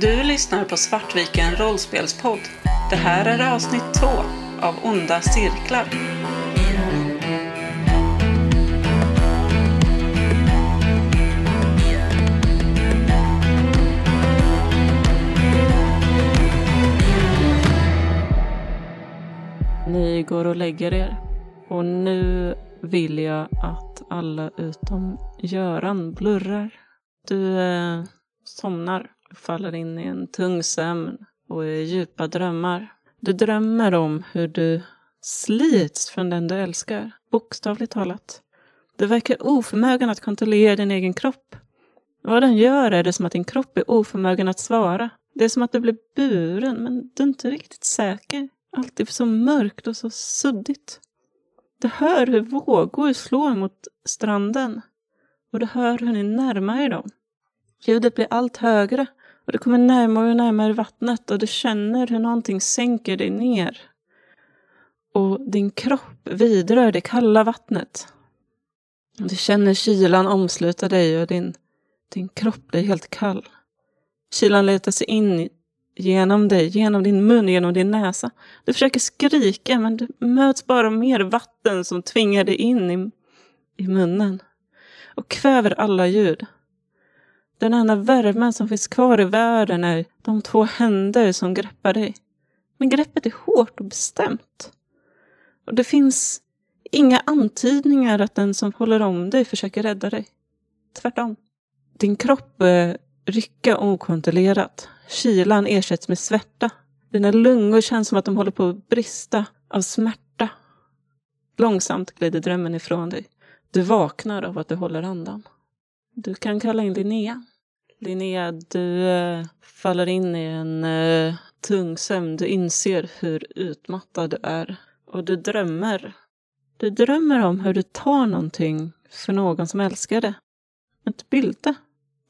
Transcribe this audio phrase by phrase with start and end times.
[0.00, 2.38] Du lyssnar på Svartviken rollspelspodd.
[2.90, 4.06] Det här är avsnitt två
[4.60, 5.84] av Onda cirklar.
[19.88, 21.16] Ni går och lägger er.
[21.68, 26.70] Och nu vill jag att alla utom Göran blurrar.
[27.28, 28.02] Du eh,
[28.44, 32.92] somnar, faller in i en tung sömn och i djupa drömmar.
[33.20, 34.80] Du drömmer om hur du
[35.20, 38.42] slits från den du älskar, bokstavligt talat.
[38.96, 41.56] Du verkar oförmögen att kontrollera din egen kropp.
[42.22, 45.10] Vad den gör är det som att din kropp är oförmögen att svara.
[45.34, 48.48] Det är som att du blir buren, men du är inte riktigt säker.
[48.76, 51.00] Allt är så mörkt och så suddigt.
[51.80, 54.80] Du hör hur vågor slår mot stranden
[55.52, 57.10] och du hör hur ni närmar er dem.
[57.86, 59.06] Ljudet blir allt högre
[59.46, 63.80] och du kommer närmare och närmare vattnet och du känner hur någonting sänker dig ner.
[65.14, 68.08] Och din kropp vidrör det kalla vattnet.
[69.18, 71.54] Du känner kylan omsluta dig och din,
[72.08, 73.48] din kropp blir helt kall.
[74.34, 75.48] Kylan letar sig in
[75.96, 78.30] genom dig, genom din mun, genom din näsa.
[78.64, 83.10] Du försöker skrika men du möts bara av mer vatten som tvingar dig in i,
[83.82, 84.42] i munnen
[85.14, 86.46] och kväver alla ljud.
[87.64, 92.14] Den enda värmen som finns kvar i världen är de två händer som greppar dig.
[92.78, 94.72] Men greppet är hårt och bestämt.
[95.66, 96.40] Och det finns
[96.90, 100.26] inga antydningar att den som håller om dig försöker rädda dig.
[101.02, 101.36] Tvärtom.
[101.98, 104.88] Din kropp börjar rycka okontrollerat.
[105.08, 106.70] Kylan ersätts med svärta.
[107.10, 110.48] Dina lungor känns som att de håller på att brista av smärta.
[111.56, 113.26] Långsamt glider drömmen ifrån dig.
[113.70, 115.42] Du vaknar av att du håller andan.
[116.14, 117.44] Du kan kalla in Linnea.
[118.04, 122.36] Linnea, du eh, faller in i en eh, tung sömn.
[122.36, 124.76] Du inser hur utmattad du är.
[125.04, 126.12] Och du drömmer.
[126.76, 130.34] Du drömmer om hur du tar någonting för någon som älskar det.
[131.06, 131.74] Ett bylte.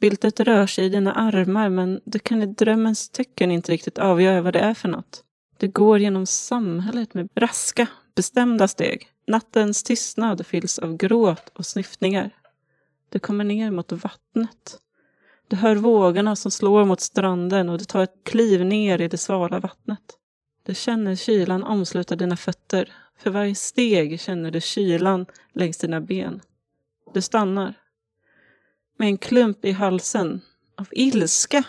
[0.01, 4.43] Byltet rör sig i dina armar men du kan i drömmens tecken inte riktigt avgöra
[4.43, 5.25] vad det är för något.
[5.59, 9.09] Du går genom samhället med raska, bestämda steg.
[9.27, 12.31] Nattens tystnad fylls av gråt och snyftningar.
[13.09, 14.81] Du kommer ner mot vattnet.
[15.55, 19.19] Du hör vågorna som slår mot stranden och du tar ett kliv ner i det
[19.19, 20.19] svala vattnet.
[20.63, 22.93] Du känner kylan omsluta dina fötter.
[23.19, 26.41] För varje steg känner du kylan längs dina ben.
[27.13, 27.75] Du stannar.
[28.99, 30.41] Med en klump i halsen
[30.77, 31.65] av ilska.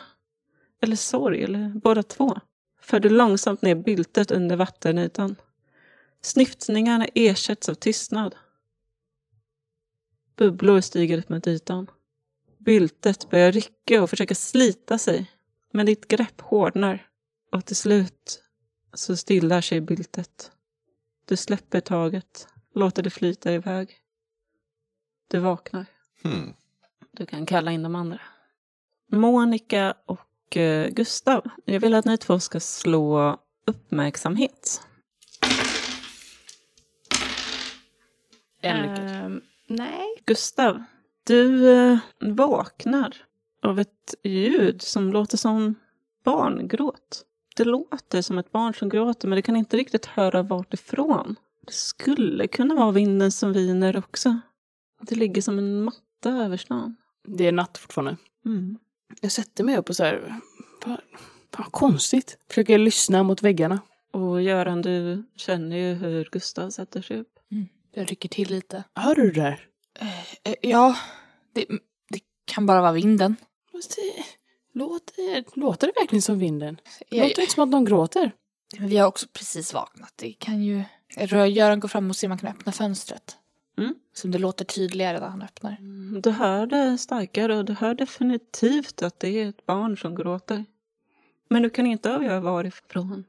[0.82, 2.40] Eller sorg, eller båda två.
[2.82, 5.36] För du långsamt ner byltet under vattenytan.
[6.22, 8.36] Snyftningarna ersätts av tystnad.
[10.36, 11.88] Bubblor stiger upp mot ytan.
[12.66, 15.32] Byltet börjar rycka och försöka slita sig.
[15.72, 17.08] Men ditt grepp hårdnar.
[17.52, 18.44] Och till slut
[18.94, 20.52] så stillar sig byltet.
[21.26, 23.98] Du släpper taget, låter det flyta iväg.
[25.28, 25.86] Du vaknar.
[26.24, 26.54] Hmm.
[27.12, 28.22] Du kan kalla in de andra.
[29.12, 34.82] Monica och eh, Gustav, jag vill att ni två ska slå uppmärksamhet.
[38.62, 39.10] En lyckad.
[39.10, 40.08] Ehm, nej.
[40.26, 40.84] Gustav,
[41.26, 43.16] du eh, vaknar
[43.62, 45.76] av ett ljud som låter som
[46.24, 47.26] barngråt.
[47.56, 51.36] Det låter som ett barn som gråter men du kan inte riktigt höra vart ifrån.
[51.66, 54.40] Det skulle kunna vara vinden som viner också.
[55.02, 56.96] Det ligger som en matta över stan.
[57.28, 58.18] Det är natt fortfarande.
[58.46, 58.78] Mm.
[59.22, 60.40] Jag sätter mig upp och så här,
[60.86, 61.02] vad,
[61.58, 62.38] vad konstigt.
[62.48, 63.80] Försöker lyssna mot väggarna.
[64.12, 67.40] Och Göran, du känner ju hur Gustav sätter sig upp.
[67.94, 68.84] Jag rycker till lite.
[68.96, 69.68] Hör du det där?
[70.00, 70.98] Eh, ja,
[71.54, 71.66] det,
[72.10, 73.36] det kan bara vara vinden.
[73.72, 74.26] Det-
[74.74, 76.78] Låter, låter det verkligen som vinden?
[77.10, 78.32] Jag, Låter inte som att någon gråter?
[78.80, 80.14] men vi har också precis vaknat.
[80.16, 80.84] Det kan ju...
[81.50, 83.38] Göran går fram och ser om man kan öppna fönstret.
[83.78, 83.96] Mm.
[84.14, 85.78] Som det låter tydligare när han öppnar.
[86.22, 90.66] Du hör det starkare och du hör definitivt att det är ett barn som gråter.
[91.50, 93.24] Men du kan inte avgöra varifrån.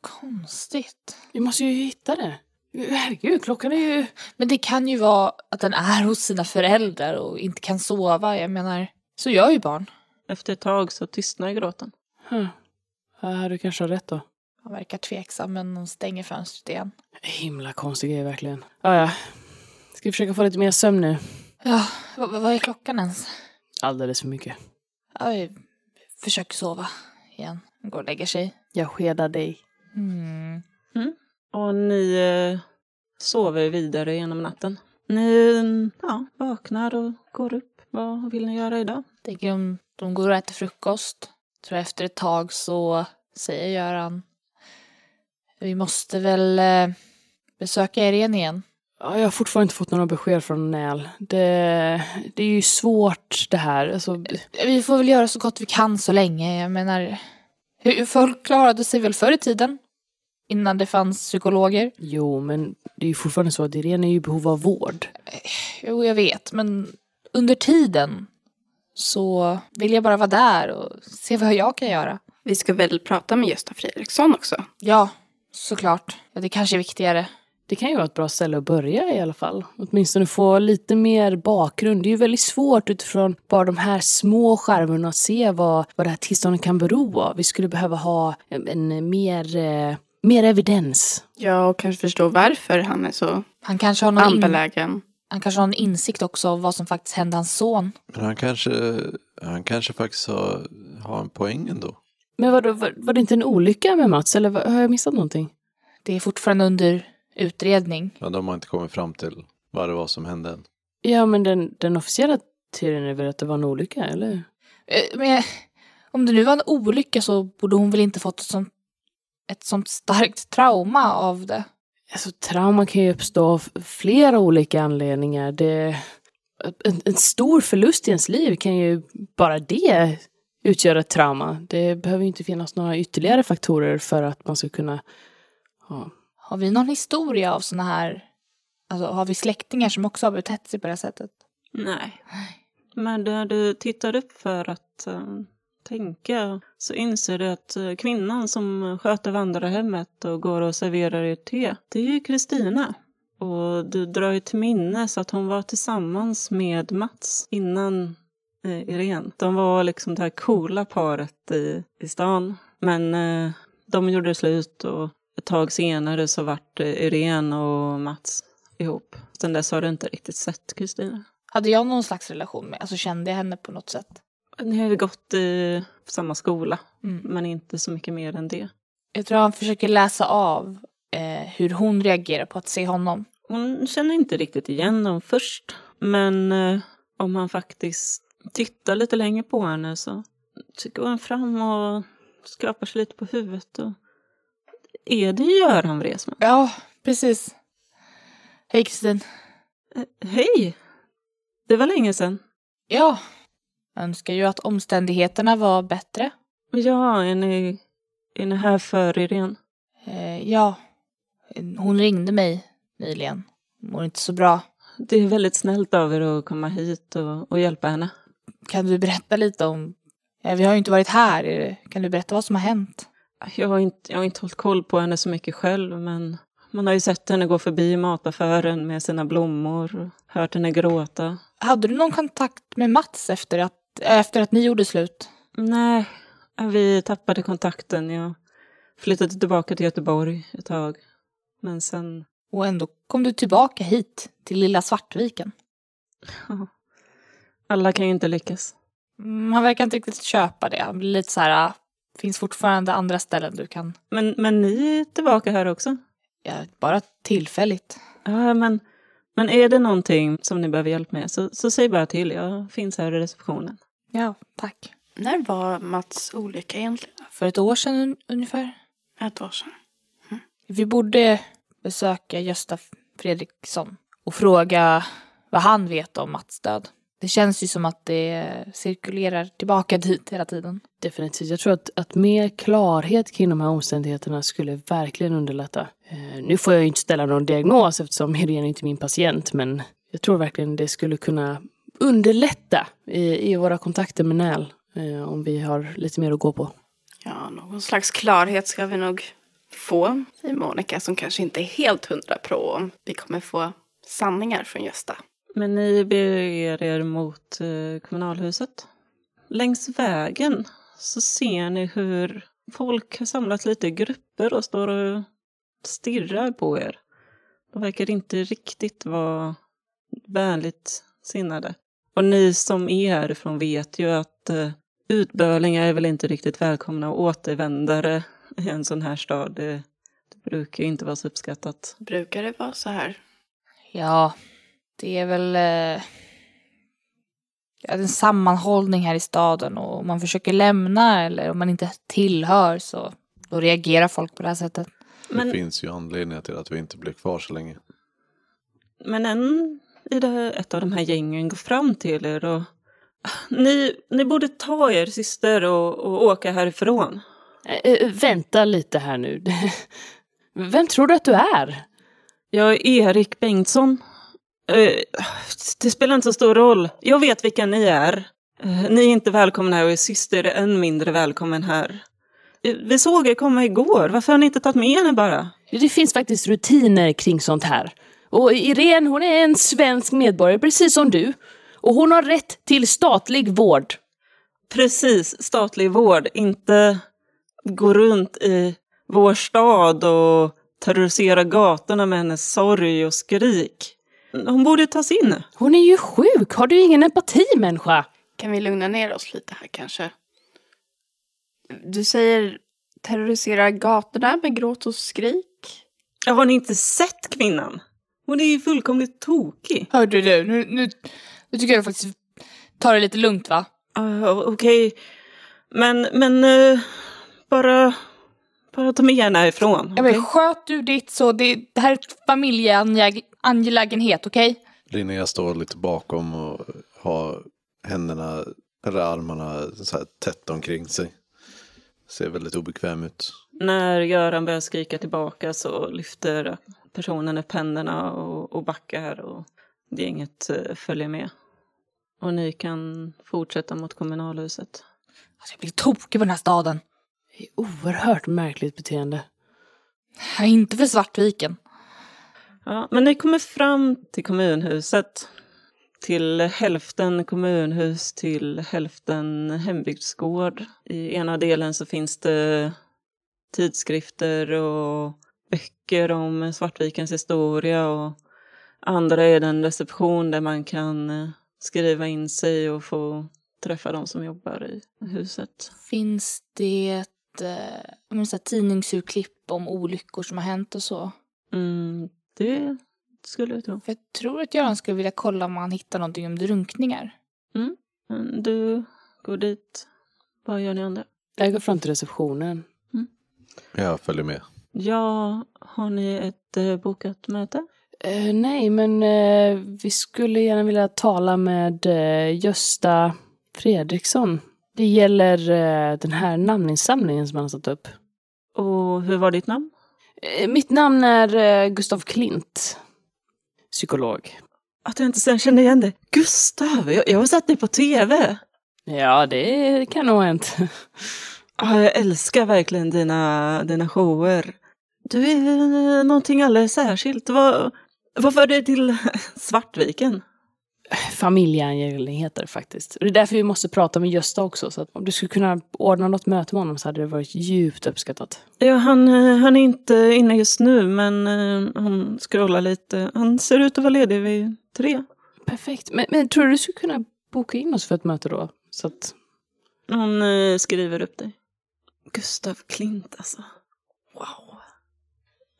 [0.00, 1.16] Konstigt.
[1.32, 2.38] Vi måste ju hitta det.
[2.74, 4.06] Herregud, klockan är ju...
[4.36, 8.38] Men det kan ju vara att den är hos sina föräldrar och inte kan sova.
[8.38, 8.86] Jag menar,
[9.16, 9.90] så gör ju barn.
[10.28, 11.92] Efter ett tag så tystnar gråten.
[12.28, 12.46] Huh.
[13.20, 14.20] Ja, du kanske har rätt då.
[14.62, 16.90] Han verkar tveksam men han stänger fönstret igen.
[17.22, 18.64] Himla konstig grej verkligen.
[18.82, 19.10] Ja, ja.
[19.94, 21.16] Ska vi försöka få lite mer sömn nu?
[21.62, 21.86] Ja,
[22.16, 23.28] vad, vad är klockan ens?
[23.82, 24.56] Alldeles för mycket.
[25.18, 25.50] Ja, vi
[26.24, 26.88] försöker sova
[27.38, 27.60] igen.
[27.82, 28.54] Går och lägger sig.
[28.72, 29.58] Jag skedar dig.
[29.96, 30.62] Mm.
[31.52, 32.60] Och ni eh,
[33.18, 34.78] sover vidare genom natten.
[35.08, 37.80] Ni ja, vaknar och går upp.
[37.90, 39.02] Vad vill ni göra idag?
[39.22, 41.30] Tänker om de går och äter frukost.
[41.68, 43.06] tror jag efter ett tag så
[43.36, 44.22] säger Göran.
[45.58, 46.88] Vi måste väl eh,
[47.58, 48.62] besöka Irene igen.
[49.00, 51.08] Ja, jag har fortfarande inte fått några besked från Näl.
[51.18, 52.02] Det,
[52.34, 53.88] det är ju svårt det här.
[53.88, 54.24] Alltså,
[54.64, 56.62] Vi får väl göra så gott vi kan så länge.
[56.62, 57.18] Jag menar,
[57.78, 59.78] hur folk klarade sig väl förr i tiden?
[60.48, 61.90] Innan det fanns psykologer.
[61.98, 65.06] jo, men det är ju fortfarande så att Irene är ju i behov av vård.
[65.82, 66.86] Jo, jag vet, men
[67.32, 68.26] under tiden
[68.94, 72.18] så vill jag bara vara där och se vad jag kan göra.
[72.44, 74.64] Vi ska väl prata med Gösta Fredriksson också?
[74.78, 75.08] Ja,
[75.52, 76.16] såklart.
[76.32, 77.26] Ja, det kanske är viktigare.
[77.66, 79.64] Det kan ju vara ett bra ställe att börja i alla fall.
[79.78, 82.02] Åtminstone få lite mer bakgrund.
[82.02, 86.06] Det är ju väldigt svårt utifrån bara de här små skärvorna att se vad, vad
[86.06, 87.36] det här tillståndet kan bero av.
[87.36, 91.24] Vi skulle behöva ha en, en mer, eh, mer evidens.
[91.36, 95.02] Ja, och kanske förstå varför han är så Han kanske har någon, in, angelägen.
[95.28, 97.92] han kanske har en insikt också av vad som faktiskt hände hans son.
[98.14, 98.72] Men han kanske,
[99.42, 100.66] han kanske faktiskt har,
[101.04, 101.96] har en poäng ändå.
[102.38, 104.36] Men vadå, var, var det inte en olycka med Mats?
[104.36, 105.50] Eller har jag missat någonting?
[106.02, 108.10] Det är fortfarande under utredning.
[108.18, 110.62] Ja, de har inte kommit fram till vad det var som hände än.
[111.02, 112.38] Ja, men den, den officiella
[112.80, 114.42] teorin är väl att det var en olycka, eller?
[114.86, 115.42] Eh, Men
[116.10, 118.68] om det nu var en olycka så borde hon väl inte fått ett sånt,
[119.52, 121.64] ett sånt starkt trauma av det.
[122.12, 125.52] Alltså trauma kan ju uppstå av flera olika anledningar.
[125.52, 125.96] Det,
[126.84, 129.02] en, en stor förlust i ens liv kan ju
[129.36, 130.18] bara det
[130.64, 131.66] utgöra ett trauma.
[131.68, 135.02] Det behöver ju inte finnas några ytterligare faktorer för att man ska kunna
[135.88, 136.10] ja.
[136.36, 138.24] Har vi någon historia av såna här,
[138.88, 141.30] alltså har vi släktingar som också har betett sig på det här sättet?
[141.72, 142.22] Nej.
[142.94, 145.22] Men du tittar upp för att eh,
[145.84, 151.34] tänka så inser du att eh, kvinnan som sköter vandrarhemmet och går och serverar er
[151.34, 152.94] te, det är ju Kristina.
[153.38, 158.16] Och du drar ju till minnes att hon var tillsammans med Mats innan
[158.64, 159.30] eh, Irene.
[159.36, 162.56] De var liksom det här coola paret i, i stan.
[162.78, 163.52] Men eh,
[163.86, 168.44] de gjorde slut och ett tag senare så vart eh, Irene och Mats
[168.78, 169.16] ihop.
[169.40, 171.24] Sen dess har du inte riktigt sett Kristina.
[171.52, 174.22] Hade jag någon slags relation med, alltså kände jag henne på något sätt?
[174.60, 177.20] Ni har ju gått i samma skola, Mm.
[177.24, 178.68] men inte så mycket mer än det.
[179.12, 180.78] Jag tror han försöker läsa av
[181.10, 183.24] eh, hur hon reagerar på att se honom.
[183.48, 186.80] Hon känner inte riktigt igen dem först, men eh,
[187.18, 188.22] om han faktiskt
[188.52, 190.22] tittar lite längre på henne så,
[190.78, 192.02] så går han fram och
[192.44, 193.78] skrapar sig lite på huvudet.
[193.78, 193.92] Och...
[195.04, 196.36] Är det Göran Wresman?
[196.40, 196.72] Ja,
[197.04, 197.54] precis.
[198.68, 199.20] Hej Kristin.
[199.94, 200.76] Eh, Hej!
[201.68, 202.38] Det var länge sedan.
[202.86, 203.18] Ja.
[203.96, 206.30] Önskar ju att omständigheterna var bättre.
[206.70, 207.78] Ja, är ni,
[208.34, 209.54] är ni här för Irene?
[210.06, 210.74] Eh, ja.
[211.78, 212.66] Hon ringde mig
[212.98, 213.42] nyligen.
[213.82, 214.60] Mår inte så bra.
[214.98, 218.10] Det är väldigt snällt av er att komma hit och, och hjälpa henne.
[218.68, 219.94] Kan du berätta lite om...
[220.42, 221.76] Ja, vi har ju inte varit här.
[221.90, 223.08] Kan du berätta vad som har hänt?
[223.56, 226.36] Jag har, inte, jag har inte hållit koll på henne så mycket själv, men
[226.70, 231.38] man har ju sett henne gå förbi mataffären med sina blommor hört henne gråta.
[231.58, 235.28] Hade du någon kontakt med Mats efter att, efter att ni gjorde slut?
[235.56, 236.04] Nej,
[236.72, 238.10] vi tappade kontakten.
[238.10, 238.34] Jag
[238.98, 240.96] flyttade tillbaka till Göteborg ett tag.
[241.62, 245.52] Men sen, Och ändå kom du tillbaka hit, till lilla Svartviken.
[246.48, 246.66] ja,
[247.66, 248.74] alla kan ju inte lyckas.
[249.18, 250.82] Mm, han verkar inte riktigt köpa det.
[250.82, 251.74] Han blir lite så här, ah,
[252.18, 253.92] finns fortfarande andra ställen du kan...
[254.10, 255.96] Men, men ni är tillbaka här också?
[256.42, 258.00] Ja, bara tillfälligt.
[258.24, 258.80] Ja, men,
[259.34, 262.30] men är det någonting som ni behöver hjälp med så, så säg bara till.
[262.30, 263.78] Jag finns här i receptionen.
[264.10, 264.92] Ja, tack.
[265.16, 267.16] När var Mats olycka egentligen?
[267.30, 268.72] För ett år sedan un- ungefär.
[269.20, 269.70] Ett år sedan.
[270.66, 271.40] Vi borde
[271.82, 272.78] besöka Gösta
[273.18, 275.04] Fredriksson och fråga
[275.50, 276.88] vad han vet om Mats död.
[277.22, 280.80] Det känns ju som att det cirkulerar tillbaka dit hela tiden.
[281.02, 281.50] Definitivt.
[281.50, 285.88] Jag tror att, att mer klarhet kring de här omständigheterna skulle verkligen underlätta.
[286.08, 289.52] Eh, nu får jag ju inte ställa någon diagnos eftersom Irene är inte min patient,
[289.52, 291.62] men jag tror verkligen det skulle kunna
[292.00, 296.52] underlätta i, i våra kontakter med NÄL eh, om vi har lite mer att gå
[296.52, 296.70] på.
[297.24, 299.22] Ja, någon slags klarhet ska vi nog
[299.72, 303.72] få, säger Monica, som kanske inte är helt hundra pro om vi kommer få
[304.06, 305.16] sanningar från Gösta.
[305.54, 308.86] Men ni beger er mot eh, kommunalhuset.
[309.48, 310.64] Längs vägen
[310.98, 315.22] så ser ni hur folk har samlat lite i grupper och står och
[315.84, 316.98] stirrar på er.
[317.72, 319.54] De verkar inte riktigt vara
[320.28, 321.74] vänligt sinnade.
[322.16, 324.70] Och ni som är härifrån vet ju att eh,
[325.08, 328.24] utbölingar är väl inte riktigt välkomna och återvändare
[328.56, 329.82] i en sån här stad, det,
[330.28, 331.96] det brukar inte vara så uppskattat.
[331.98, 333.18] Brukar det vara så här?
[333.92, 334.32] Ja,
[334.96, 335.56] det är väl...
[335.56, 336.02] Eh...
[337.88, 342.78] en sammanhållning här i staden och om man försöker lämna eller om man inte tillhör
[342.78, 343.12] så
[343.48, 344.88] då reagerar folk på det här sättet.
[345.28, 347.76] Men- Det finns ju anledningar till att vi inte blir kvar så länge.
[349.04, 349.80] Men en
[350.10, 352.62] i det, ett av de här gängen går fram till er och
[353.48, 357.20] ni, ni borde ta er syster och, och åka härifrån.
[357.84, 359.44] Eh, vänta lite här nu.
[360.54, 361.84] Vem tror du att du är?
[362.50, 363.98] Jag är Erik Bengtsson.
[364.68, 364.92] Eh,
[365.82, 366.88] det spelar inte så stor roll.
[367.00, 368.24] Jag vet vilka ni är.
[368.62, 372.02] Eh, ni är inte välkomna här och er syster är än mindre välkommen här.
[372.64, 374.08] Eh, Vi såg er komma igår.
[374.08, 375.50] Varför har ni inte tagit med henne bara?
[375.70, 377.92] Det finns faktiskt rutiner kring sånt här.
[378.30, 381.32] Och Irene, hon är en svensk medborgare precis som du.
[381.76, 383.94] Och hon har rätt till statlig vård.
[384.74, 386.28] Precis, statlig vård.
[386.34, 386.98] Inte
[387.64, 388.74] gå runt i
[389.08, 390.50] vår stad och
[390.84, 393.94] terrorisera gatorna med hennes sorg och skrik.
[394.32, 395.42] Hon borde tas in.
[395.54, 398.04] Hon är ju sjuk, har du ingen empati människa?
[398.36, 400.10] Kan vi lugna ner oss lite här kanske?
[401.84, 402.58] Du säger
[403.00, 405.82] terrorisera gatorna med gråt och skrik?
[406.26, 407.80] Ja, Har ni inte sett kvinnan?
[408.26, 409.86] Hon är ju fullkomligt tokig.
[409.90, 410.88] Hörde du, nu, nu,
[411.50, 412.18] nu tycker jag faktiskt
[412.78, 413.64] ta det lite lugnt va?
[413.98, 414.92] Uh, Okej,
[415.70, 416.80] men, men eh,
[417.50, 417.94] bara,
[418.76, 419.92] bara ta med henne härifrån.
[419.96, 420.22] Ja, men okej?
[420.22, 424.56] sköt du ditt så, det, det här är familjeangelägenhet, okej?
[424.90, 426.66] Linnea står lite bakom och
[427.00, 427.42] har
[427.88, 428.44] händerna,
[428.86, 431.12] eller armarna så här tätt omkring sig.
[432.10, 433.32] Ser väldigt obekväm ut.
[433.60, 436.58] När Göran börjar skrika tillbaka så lyfter
[436.92, 439.44] personen upp händerna och, och backar och
[439.90, 441.30] gänget eh, följer med.
[442.20, 444.84] Och ni kan fortsätta mot kommunalhuset.
[445.38, 446.80] Alltså, jag blir tokig på den här staden.
[447.42, 449.24] Det är oerhört märkligt beteende.
[450.38, 451.56] Är inte för Svartviken.
[452.64, 455.28] Ja, men ni kommer fram till kommunhuset.
[456.00, 460.64] Till hälften kommunhus, till hälften hembygdsgård.
[460.84, 462.72] I ena delen så finns det
[463.52, 465.12] tidskrifter och
[465.50, 468.12] böcker om Svartvikens historia och
[468.80, 473.26] andra är den reception där man kan skriva in sig och få
[473.62, 475.72] träffa de som jobbar i huset.
[475.90, 477.04] Finns det
[477.40, 481.12] eh, så här, tidningsurklipp om olyckor som har hänt och så?
[481.52, 482.76] Mm, det
[483.24, 483.80] skulle jag tro.
[483.80, 487.18] För jag tror att Göran skulle vilja kolla om han hittar någonting om drunkningar.
[488.08, 488.84] Men du
[489.22, 489.88] går dit.
[490.44, 491.04] Vad gör ni andra?
[491.36, 492.64] Jag går fram till receptionen.
[493.74, 494.40] Jag följer med.
[494.72, 497.66] Ja, har ni ett eh, bokat möte?
[498.00, 503.12] Eh, nej, men eh, vi skulle gärna vilja tala med eh, Gösta
[503.54, 504.40] Fredriksson.
[504.76, 507.88] Det gäller eh, den här namninsamlingen som han har satt upp.
[508.56, 509.70] Och hur var ditt namn?
[510.22, 512.78] Eh, mitt namn är eh, Gustav Klint.
[513.72, 514.38] Psykolog.
[514.84, 515.96] Att jag inte sen kände igen dig.
[516.10, 518.38] Gustav, jag, jag har sett dig på tv.
[518.84, 520.56] Ja, det kan nog ha hänt.
[521.56, 524.56] Ja, jag älskar verkligen dina, dina shower.
[525.04, 527.30] Du är någonting alldeles särskilt.
[527.30, 527.72] Vad,
[528.20, 528.96] vad för dig till
[529.36, 530.22] Svartviken?
[531.22, 532.96] Familjeangelägenheter faktiskt.
[532.96, 534.70] Och det är därför vi måste prata med Gösta också.
[534.70, 537.34] Så att om du skulle kunna ordna något möte med honom så hade det varit
[537.34, 538.42] djupt uppskattat.
[538.58, 543.10] Ja, han, han är inte inne just nu, men eh, han scrollar lite.
[543.14, 545.02] Han ser ut att vara ledig vid tre.
[545.46, 545.90] Perfekt.
[545.92, 548.48] Men, men tror du du skulle kunna boka in oss för ett möte då?
[548.70, 549.14] Så att...
[549.88, 551.32] Hon eh, skriver upp dig.
[552.12, 553.42] Gustav Klint alltså.
[554.14, 554.58] Wow.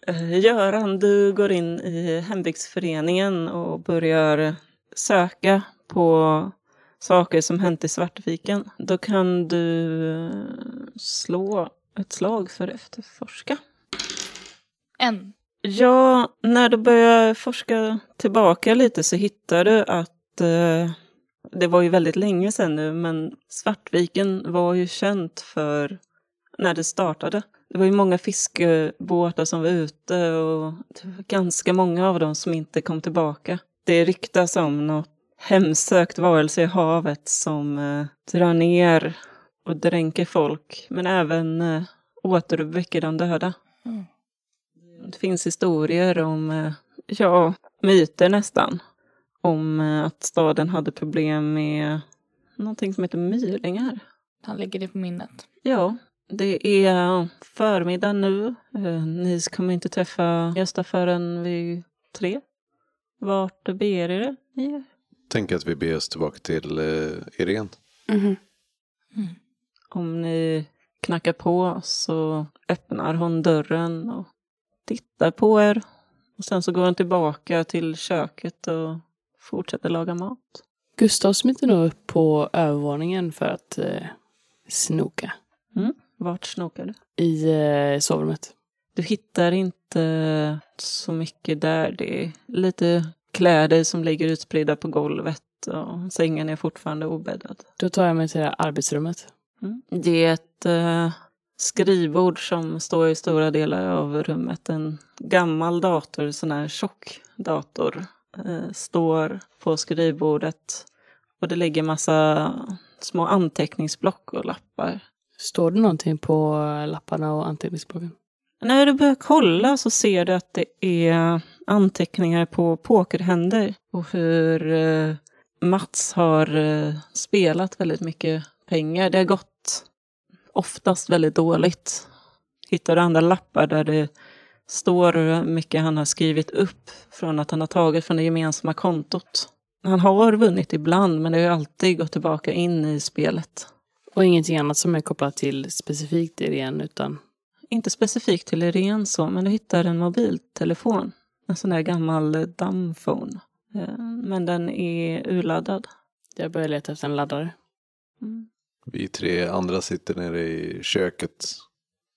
[0.07, 4.57] Eh, Göran, du går in i hembygdsföreningen och börjar
[4.97, 6.53] söka på
[6.99, 8.71] saker som hänt i Svartviken.
[8.79, 10.31] Då kan du
[10.97, 11.69] slå
[11.99, 13.57] ett slag för efterforska.
[14.99, 15.33] En.
[15.61, 20.91] Ja, när du börjar forska tillbaka lite så hittar du att eh,
[21.53, 25.99] det var ju väldigt länge sedan nu, men Svartviken var ju känt för
[26.59, 27.43] när det startade.
[27.69, 32.35] Det var ju många fiskebåtar som var ute och det var ganska många av dem
[32.35, 33.59] som inte kom tillbaka.
[33.85, 39.17] Det ryktas om något hemsökt varelse i havet som eh, drar ner
[39.65, 41.83] och dränker folk, men även eh,
[42.23, 43.55] återuppväcker de döda.
[43.85, 44.05] Mm.
[45.11, 46.73] Det finns historier om, eh,
[47.07, 48.83] ja, myter nästan.
[49.41, 52.01] Om eh, att staden hade problem med
[52.57, 53.99] någonting som heter mylingar.
[54.43, 55.47] Han lägger det på minnet.
[55.62, 55.97] Ja,
[56.29, 58.55] det är förmiddag nu.
[58.75, 61.83] Eh, Ni kommer inte träffa Gösta förrän vid
[62.19, 62.41] tre.
[63.23, 64.83] Vart beger er ni?
[65.29, 67.69] Tänk att vi beger oss tillbaka till eh, Irene.
[68.09, 68.37] Mhm.
[69.88, 70.67] Om ni
[71.00, 74.26] knackar på så öppnar hon dörren och
[74.85, 75.83] tittar på er.
[76.38, 78.97] Och sen så går hon tillbaka till köket och
[79.38, 80.38] fortsätter laga mat.
[80.97, 84.07] Gustav smiter nog upp på övervåningen för att eh,
[84.69, 85.33] snoka
[86.17, 87.25] Vart snokar du?
[87.25, 87.52] i
[87.95, 88.57] eh, sovrummet.
[88.95, 91.93] Du hittar inte så mycket där.
[91.93, 97.57] Det är lite kläder som ligger utspridda på golvet och sängen är fortfarande obäddad.
[97.77, 99.27] Då tar jag mig till arbetsrummet.
[99.63, 99.83] Mm.
[99.91, 101.13] Det är ett eh,
[101.57, 104.69] skrivbord som står i stora delar av rummet.
[104.69, 108.07] En gammal dator, sån här tjock dator,
[108.37, 110.85] eh, står på skrivbordet.
[111.41, 112.53] Och det ligger massa
[113.01, 115.01] små anteckningsblock och lappar.
[115.39, 116.57] Står det någonting på
[116.87, 118.11] lapparna och anteckningsblocken?
[118.64, 124.73] När du börjar kolla så ser du att det är anteckningar på pokerhänder och hur
[124.73, 125.14] eh,
[125.61, 129.11] Mats har eh, spelat väldigt mycket pengar.
[129.11, 129.85] Det har gått
[130.52, 132.09] oftast väldigt dåligt.
[132.69, 134.09] Hittar du andra lappar där det
[134.69, 138.75] står hur mycket han har skrivit upp från att han har tagit från det gemensamma
[138.75, 139.49] kontot.
[139.83, 143.66] Han har vunnit ibland men det har alltid gått tillbaka in i spelet.
[144.14, 147.19] Och ingenting annat som är kopplat till specifikt Irene utan
[147.73, 151.12] inte specifikt till Irene så, men du hittar en mobiltelefon.
[151.49, 153.41] En sån där gammal eh, dumbphone.
[153.75, 155.87] Eh, Men den är urladdad.
[156.37, 157.55] jag börjar leta efter en laddare.
[158.23, 158.49] Mm.
[158.87, 161.47] Vi tre andra sitter nere i köket.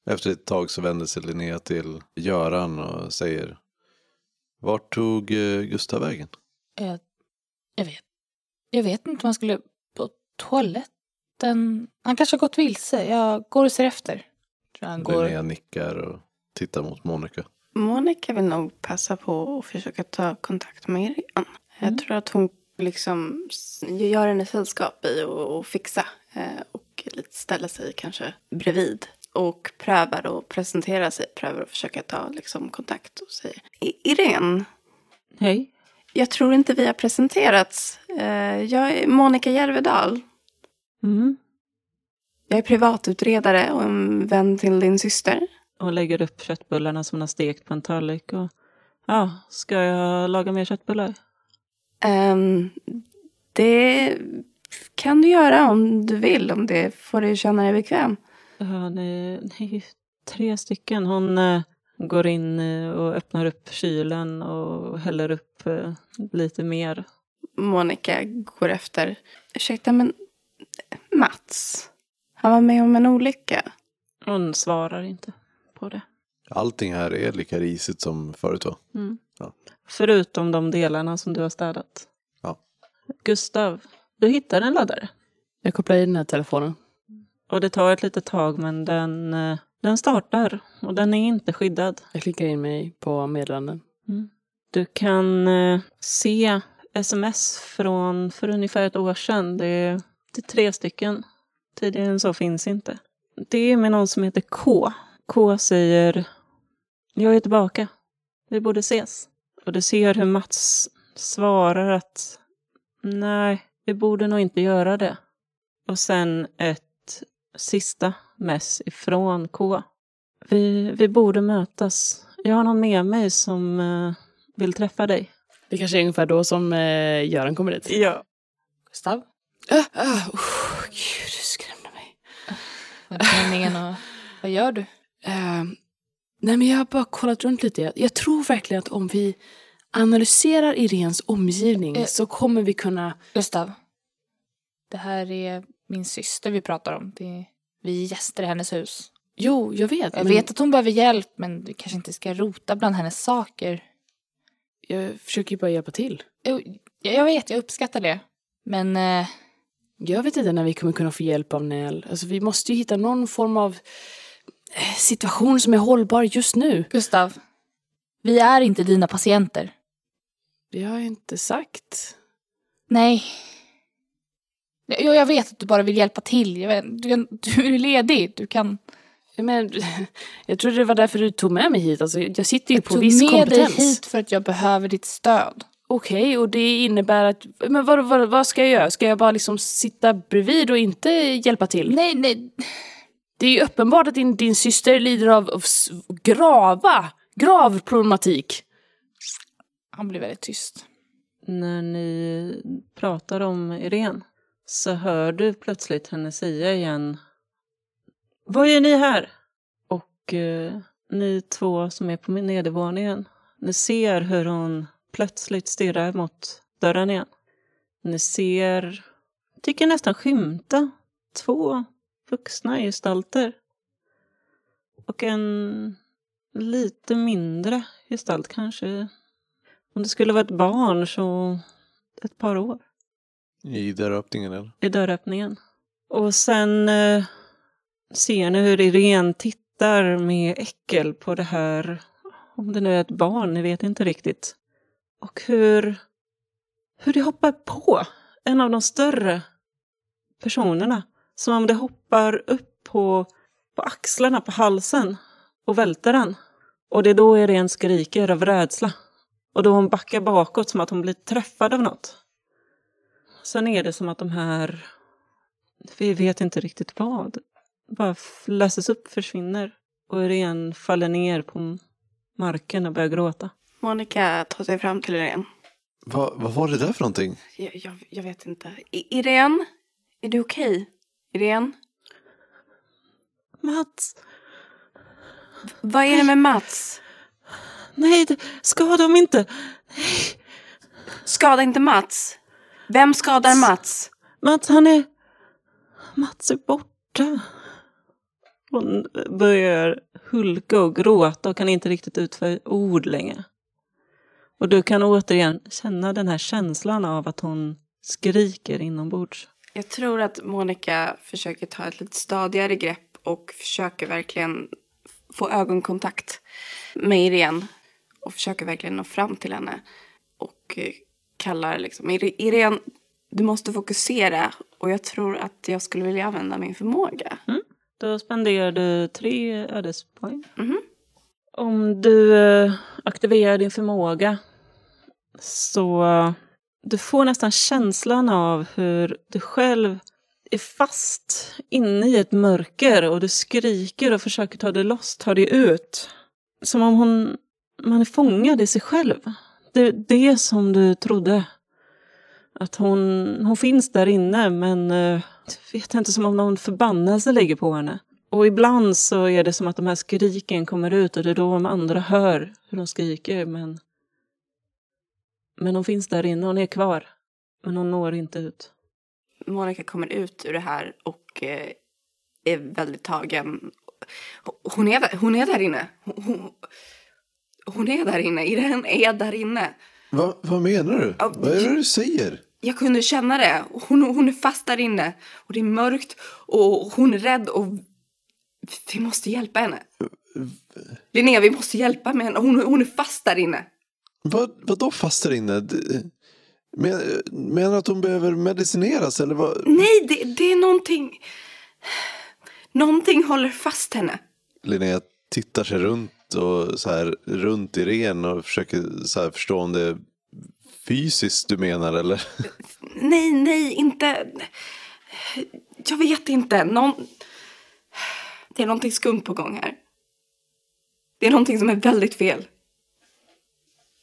[0.09, 3.57] Efter ett tag så vänder sig Linnea till Göran och säger
[4.61, 6.27] Vart tog eh, Gustav vägen?
[6.79, 6.99] Jag,
[7.75, 8.03] jag vet.
[8.69, 9.59] Jag vet inte om han skulle
[9.97, 11.87] på toaletten.
[12.03, 13.05] Han kanske har gått vilse.
[13.05, 14.25] Jag går och ser efter.
[14.79, 15.23] Tror han går.
[15.23, 16.19] Linnea nickar och
[16.53, 17.43] tittar mot Monica.
[17.75, 21.47] Monica vill nog passa på att försöka ta kontakt med Irene.
[21.79, 23.47] Jag tror att hon liksom
[23.89, 26.05] gör henne sällskap i och, och fixa.
[26.33, 29.05] Eh, och lite ställa sig kanske bredvid.
[29.33, 31.25] Och prövar att presentera sig.
[31.35, 33.59] Prövar att försöka ta liksom, kontakt och säga.
[33.79, 34.65] "I- Irene,
[35.39, 35.71] Hej.
[36.13, 37.99] jag tror inte vi har presenterats.
[38.19, 40.21] Eh, jag är Monica Järvedal.
[41.03, 41.37] Mm.
[42.47, 45.47] Jag är privatutredare och en vän till din syster.
[45.79, 48.33] Och lägger upp köttbullarna som hon har stekt på en tallrik.
[48.33, 48.49] Och,
[49.07, 51.13] ja, ska jag laga mer köttbullar?
[51.99, 52.69] Ehm,
[53.53, 54.17] det
[54.95, 58.17] kan du göra om du vill, om det får dig känna dig bekväm.
[58.57, 59.83] Ja, det, det är
[60.25, 61.05] tre stycken.
[61.05, 61.61] Hon eh,
[61.97, 65.93] går in eh, och öppnar upp kylen och häller upp eh,
[66.31, 67.03] lite mer.
[67.57, 69.15] Monica går efter.
[69.53, 70.13] Ursäkta, men
[71.15, 71.89] Mats,
[72.45, 73.71] han var med om en olycka.
[74.25, 75.31] Hon svarar inte
[75.73, 76.01] på det.
[76.49, 78.75] Allting här är lika risigt som förut va?
[78.95, 79.17] Mm.
[79.39, 79.53] Ja.
[79.87, 82.07] Förutom de delarna som du har städat.
[82.41, 82.59] Ja.
[83.23, 83.81] Gustav,
[84.17, 85.09] du hittar en laddare.
[85.61, 86.75] Jag kopplar i den här telefonen.
[87.51, 91.53] Och det tar ett litet tag men den, eh, den startar och den är inte
[91.53, 92.01] skyddad.
[92.13, 93.81] Jag klickar in mig på meddelanden.
[94.71, 96.61] Du kan eh, se
[96.93, 99.57] sms från för ungefär ett år sedan.
[99.57, 100.01] Det är,
[100.33, 101.23] det är tre stycken.
[101.75, 102.97] Tidigare än så finns inte.
[103.49, 104.91] Det är med någon som heter K.
[105.25, 106.27] K säger
[107.13, 107.87] Jag är tillbaka.
[108.49, 109.27] Vi borde ses.
[109.65, 112.39] Och du ser hur Mats svarar att
[113.03, 115.17] Nej, vi borde nog inte göra det.
[115.87, 117.23] Och sen ett
[117.57, 119.83] sista mess ifrån K.
[120.49, 122.25] Vi, vi borde mötas.
[122.43, 124.13] Jag har någon med mig som eh,
[124.55, 125.31] vill träffa dig.
[125.69, 127.89] Det kanske är ungefär då som eh, Göran kommer dit.
[127.89, 128.23] Ja.
[128.89, 129.17] Gustav?
[129.71, 131.34] Uh, uh, oh, gud.
[133.07, 133.17] Och
[134.41, 134.81] vad gör du?
[135.23, 135.63] Eh,
[136.41, 137.81] nej, men jag har bara kollat runt lite.
[137.81, 139.35] Jag, jag tror verkligen att om vi
[139.91, 142.05] analyserar Irens omgivning Eh.
[142.05, 143.17] så kommer vi kunna...
[143.33, 143.71] Gustav.
[144.91, 147.11] Det här är min syster vi pratar om.
[147.15, 147.45] Det är,
[147.83, 149.11] vi är gäster i hennes hus.
[149.35, 150.13] Jo, jag vet.
[150.15, 153.23] Jag men vet att hon behöver hjälp men du kanske inte ska rota bland hennes
[153.23, 153.83] saker.
[154.87, 156.23] Jag försöker ju bara hjälpa till.
[156.43, 156.61] Jo,
[156.99, 158.19] Jag vet, jag uppskattar det.
[158.65, 159.27] Men eh,
[159.97, 162.05] Jag vet inte när vi kommer kunna få hjälp av Nell.
[162.09, 163.77] Alltså, vi måste ju hitta någon form av
[164.75, 166.83] eh, situation som är hållbar just nu.
[166.89, 167.33] Gustav,
[168.23, 169.71] vi är inte dina patienter.
[170.71, 172.15] Det har jag inte sagt.
[172.89, 173.23] Nej.
[174.85, 176.57] Jag, jag vet att du bara vill hjälpa till.
[176.57, 178.33] Jag vet, du, kan, du är ledig.
[178.35, 178.77] Du kan...
[179.37, 179.71] Men,
[180.45, 182.01] jag trodde det var därför du tog med mig hit.
[182.01, 183.75] Alltså, jag sitter ju Jag på tog viss med kompetens.
[183.75, 185.63] dig hit för att jag behöver ditt stöd.
[185.87, 187.45] Okej, och det innebär att...
[187.69, 188.91] Men vad, vad, vad ska jag göra?
[188.91, 191.95] Ska jag bara liksom sitta bredvid och inte hjälpa till?
[191.95, 192.51] Nej, nej.
[193.37, 195.61] Det är ju uppenbart att din, din syster lider av, av
[196.23, 198.63] grava, grav problematik.
[199.89, 200.85] Han blir väldigt tyst.
[201.47, 202.61] När ni
[202.95, 204.21] pratar om Irene
[204.65, 207.17] så hör du plötsligt henne säga igen
[208.45, 209.31] Vad gör ni här?
[209.87, 210.79] Och eh,
[211.11, 213.27] ni två som är på nedervåningen,
[213.61, 217.25] ni ser hur hon plötsligt stirrar mot dörren igen.
[218.03, 219.05] Ni ser,
[219.61, 220.91] tycker nästan skymta,
[221.43, 221.83] två
[222.29, 223.53] vuxna gestalter.
[225.05, 225.95] Och en
[226.53, 229.07] lite mindre gestalt kanske.
[229.93, 231.59] Om det skulle vara ett barn så
[232.21, 232.79] ett par år
[233.63, 234.71] I dörröppningen eller?
[234.81, 235.55] i dörröppningen.
[236.09, 237.23] Och sen eh,
[238.13, 242.01] ser ni hur Irene tittar med äckel på det här,
[242.55, 244.55] om det nu är ett barn, ni vet inte riktigt.
[245.19, 245.99] Och hur,
[246.97, 248.01] hur det hoppar på
[248.43, 249.41] en av de större
[250.43, 251.03] personerna.
[251.35, 253.25] Som om det hoppar upp på,
[253.75, 255.17] på axlarna, på halsen
[255.65, 256.35] och välter den.
[256.89, 258.93] Och det är då Irene skriker av rädsla.
[259.53, 262.17] Och då hon backar bakåt som att hon blir träffad av något.
[263.43, 264.85] Sen är det som att de här,
[265.97, 267.37] vi vet inte riktigt vad,
[267.87, 269.75] bara löses upp, försvinner.
[270.07, 271.77] Och Irene faller ner på
[272.37, 273.49] marken och börjar gråta.
[273.79, 275.43] Monica tar sig fram till Irene.
[276.05, 277.39] Va, vad var det där för någonting?
[277.57, 278.71] Jag, jag, jag vet inte.
[278.91, 279.65] I, Irene?
[280.21, 280.89] Är du okej?
[281.33, 281.71] Irene?
[283.61, 284.15] Mats,
[285.81, 287.01] Vad är det med Mats?
[287.95, 288.25] nej,
[288.61, 289.45] skada dem inte.
[291.25, 292.39] Skada inte Mats.
[292.89, 294.11] Vem skadar Mats?
[294.41, 295.03] Mats, han är...
[296.15, 297.39] Mats är borta.
[298.71, 299.99] Hon börjar
[300.31, 303.43] hulka och gråta och kan inte riktigt utföra ord längre.
[304.59, 309.47] Och du kan återigen känna den här känslan av att hon skriker inombords.
[309.73, 314.67] Jag tror att Monica försöker ta ett lite stadigare grepp och försöker verkligen
[315.33, 316.41] få ögonkontakt
[316.95, 317.67] med Irene.
[318.21, 319.79] Och försöker verkligen nå fram till henne.
[320.37, 320.91] Och eh,
[321.37, 322.77] kallar liksom "Ir- Irene,
[323.31, 324.53] du måste fokusera.
[324.79, 327.37] Och jag tror att jag skulle vilja använda min förmåga.
[327.97, 330.43] Då spenderar du tre ödespoäng.
[330.55, 330.81] Mhm.
[331.57, 334.37] Om du eh, aktiverar din förmåga
[335.39, 336.31] så eh,
[336.83, 339.99] du får nästan känslan av hur du själv
[340.51, 345.33] är fast inne i ett mörker och du skriker och försöker ta dig loss, ta
[345.33, 346.09] dig ut.
[346.61, 347.37] Som om hon,
[347.83, 349.19] man är fångad i sig själv.
[349.73, 351.43] Det är det som du trodde.
[352.59, 355.21] Att hon, hon finns där inne men du
[355.71, 357.99] jag vet inte, som om någon förbannelse ligger på henne.
[358.35, 361.35] Och ibland så är det som att de här skriken kommer ut och det är
[361.35, 363.79] då de andra hör hur de skriker men
[365.61, 367.07] men hon finns där inne, hon är kvar.
[367.65, 368.71] Men hon når inte ut.
[369.47, 371.69] Monica kommer ut ur det här och eh,
[372.43, 373.71] är väldigt tagen.
[374.75, 375.87] Hon är där, hon är där inne.
[376.03, 376.51] Hon, hon,
[377.65, 378.45] hon är där inne.
[378.45, 379.73] Irene är där inne.
[380.09, 381.15] Va, vad menar du?
[381.19, 382.41] Ja, vad är det du säger?
[382.61, 383.63] Jag kunde känna det.
[383.71, 385.13] Hon, hon är fast där inne.
[385.33, 386.15] Och det är mörkt
[386.47, 387.65] och hon är rädd och
[388.93, 389.83] vi måste hjälpa henne.
[391.13, 392.39] Linnea, vi måste hjälpa med henne.
[392.39, 393.65] Hon, hon är fast där inne.
[394.21, 395.67] Vad, vad då fast där inne?
[396.77, 397.01] Men,
[397.31, 399.67] menar du att hon behöver medicineras eller vad?
[399.67, 401.19] Nej, det, det är någonting.
[402.71, 404.19] Någonting håller fast henne.
[404.63, 409.71] Linnea tittar sig runt och så här runt Irene och försöker så här förstå om
[409.71, 409.97] det är
[410.87, 412.21] fysiskt du menar eller?
[412.95, 414.27] Nej, nej, inte.
[415.89, 416.63] Jag vet inte.
[416.63, 417.07] Någon...
[418.55, 419.73] Det är någonting skumt på gång här.
[421.19, 422.47] Det är någonting som är väldigt fel.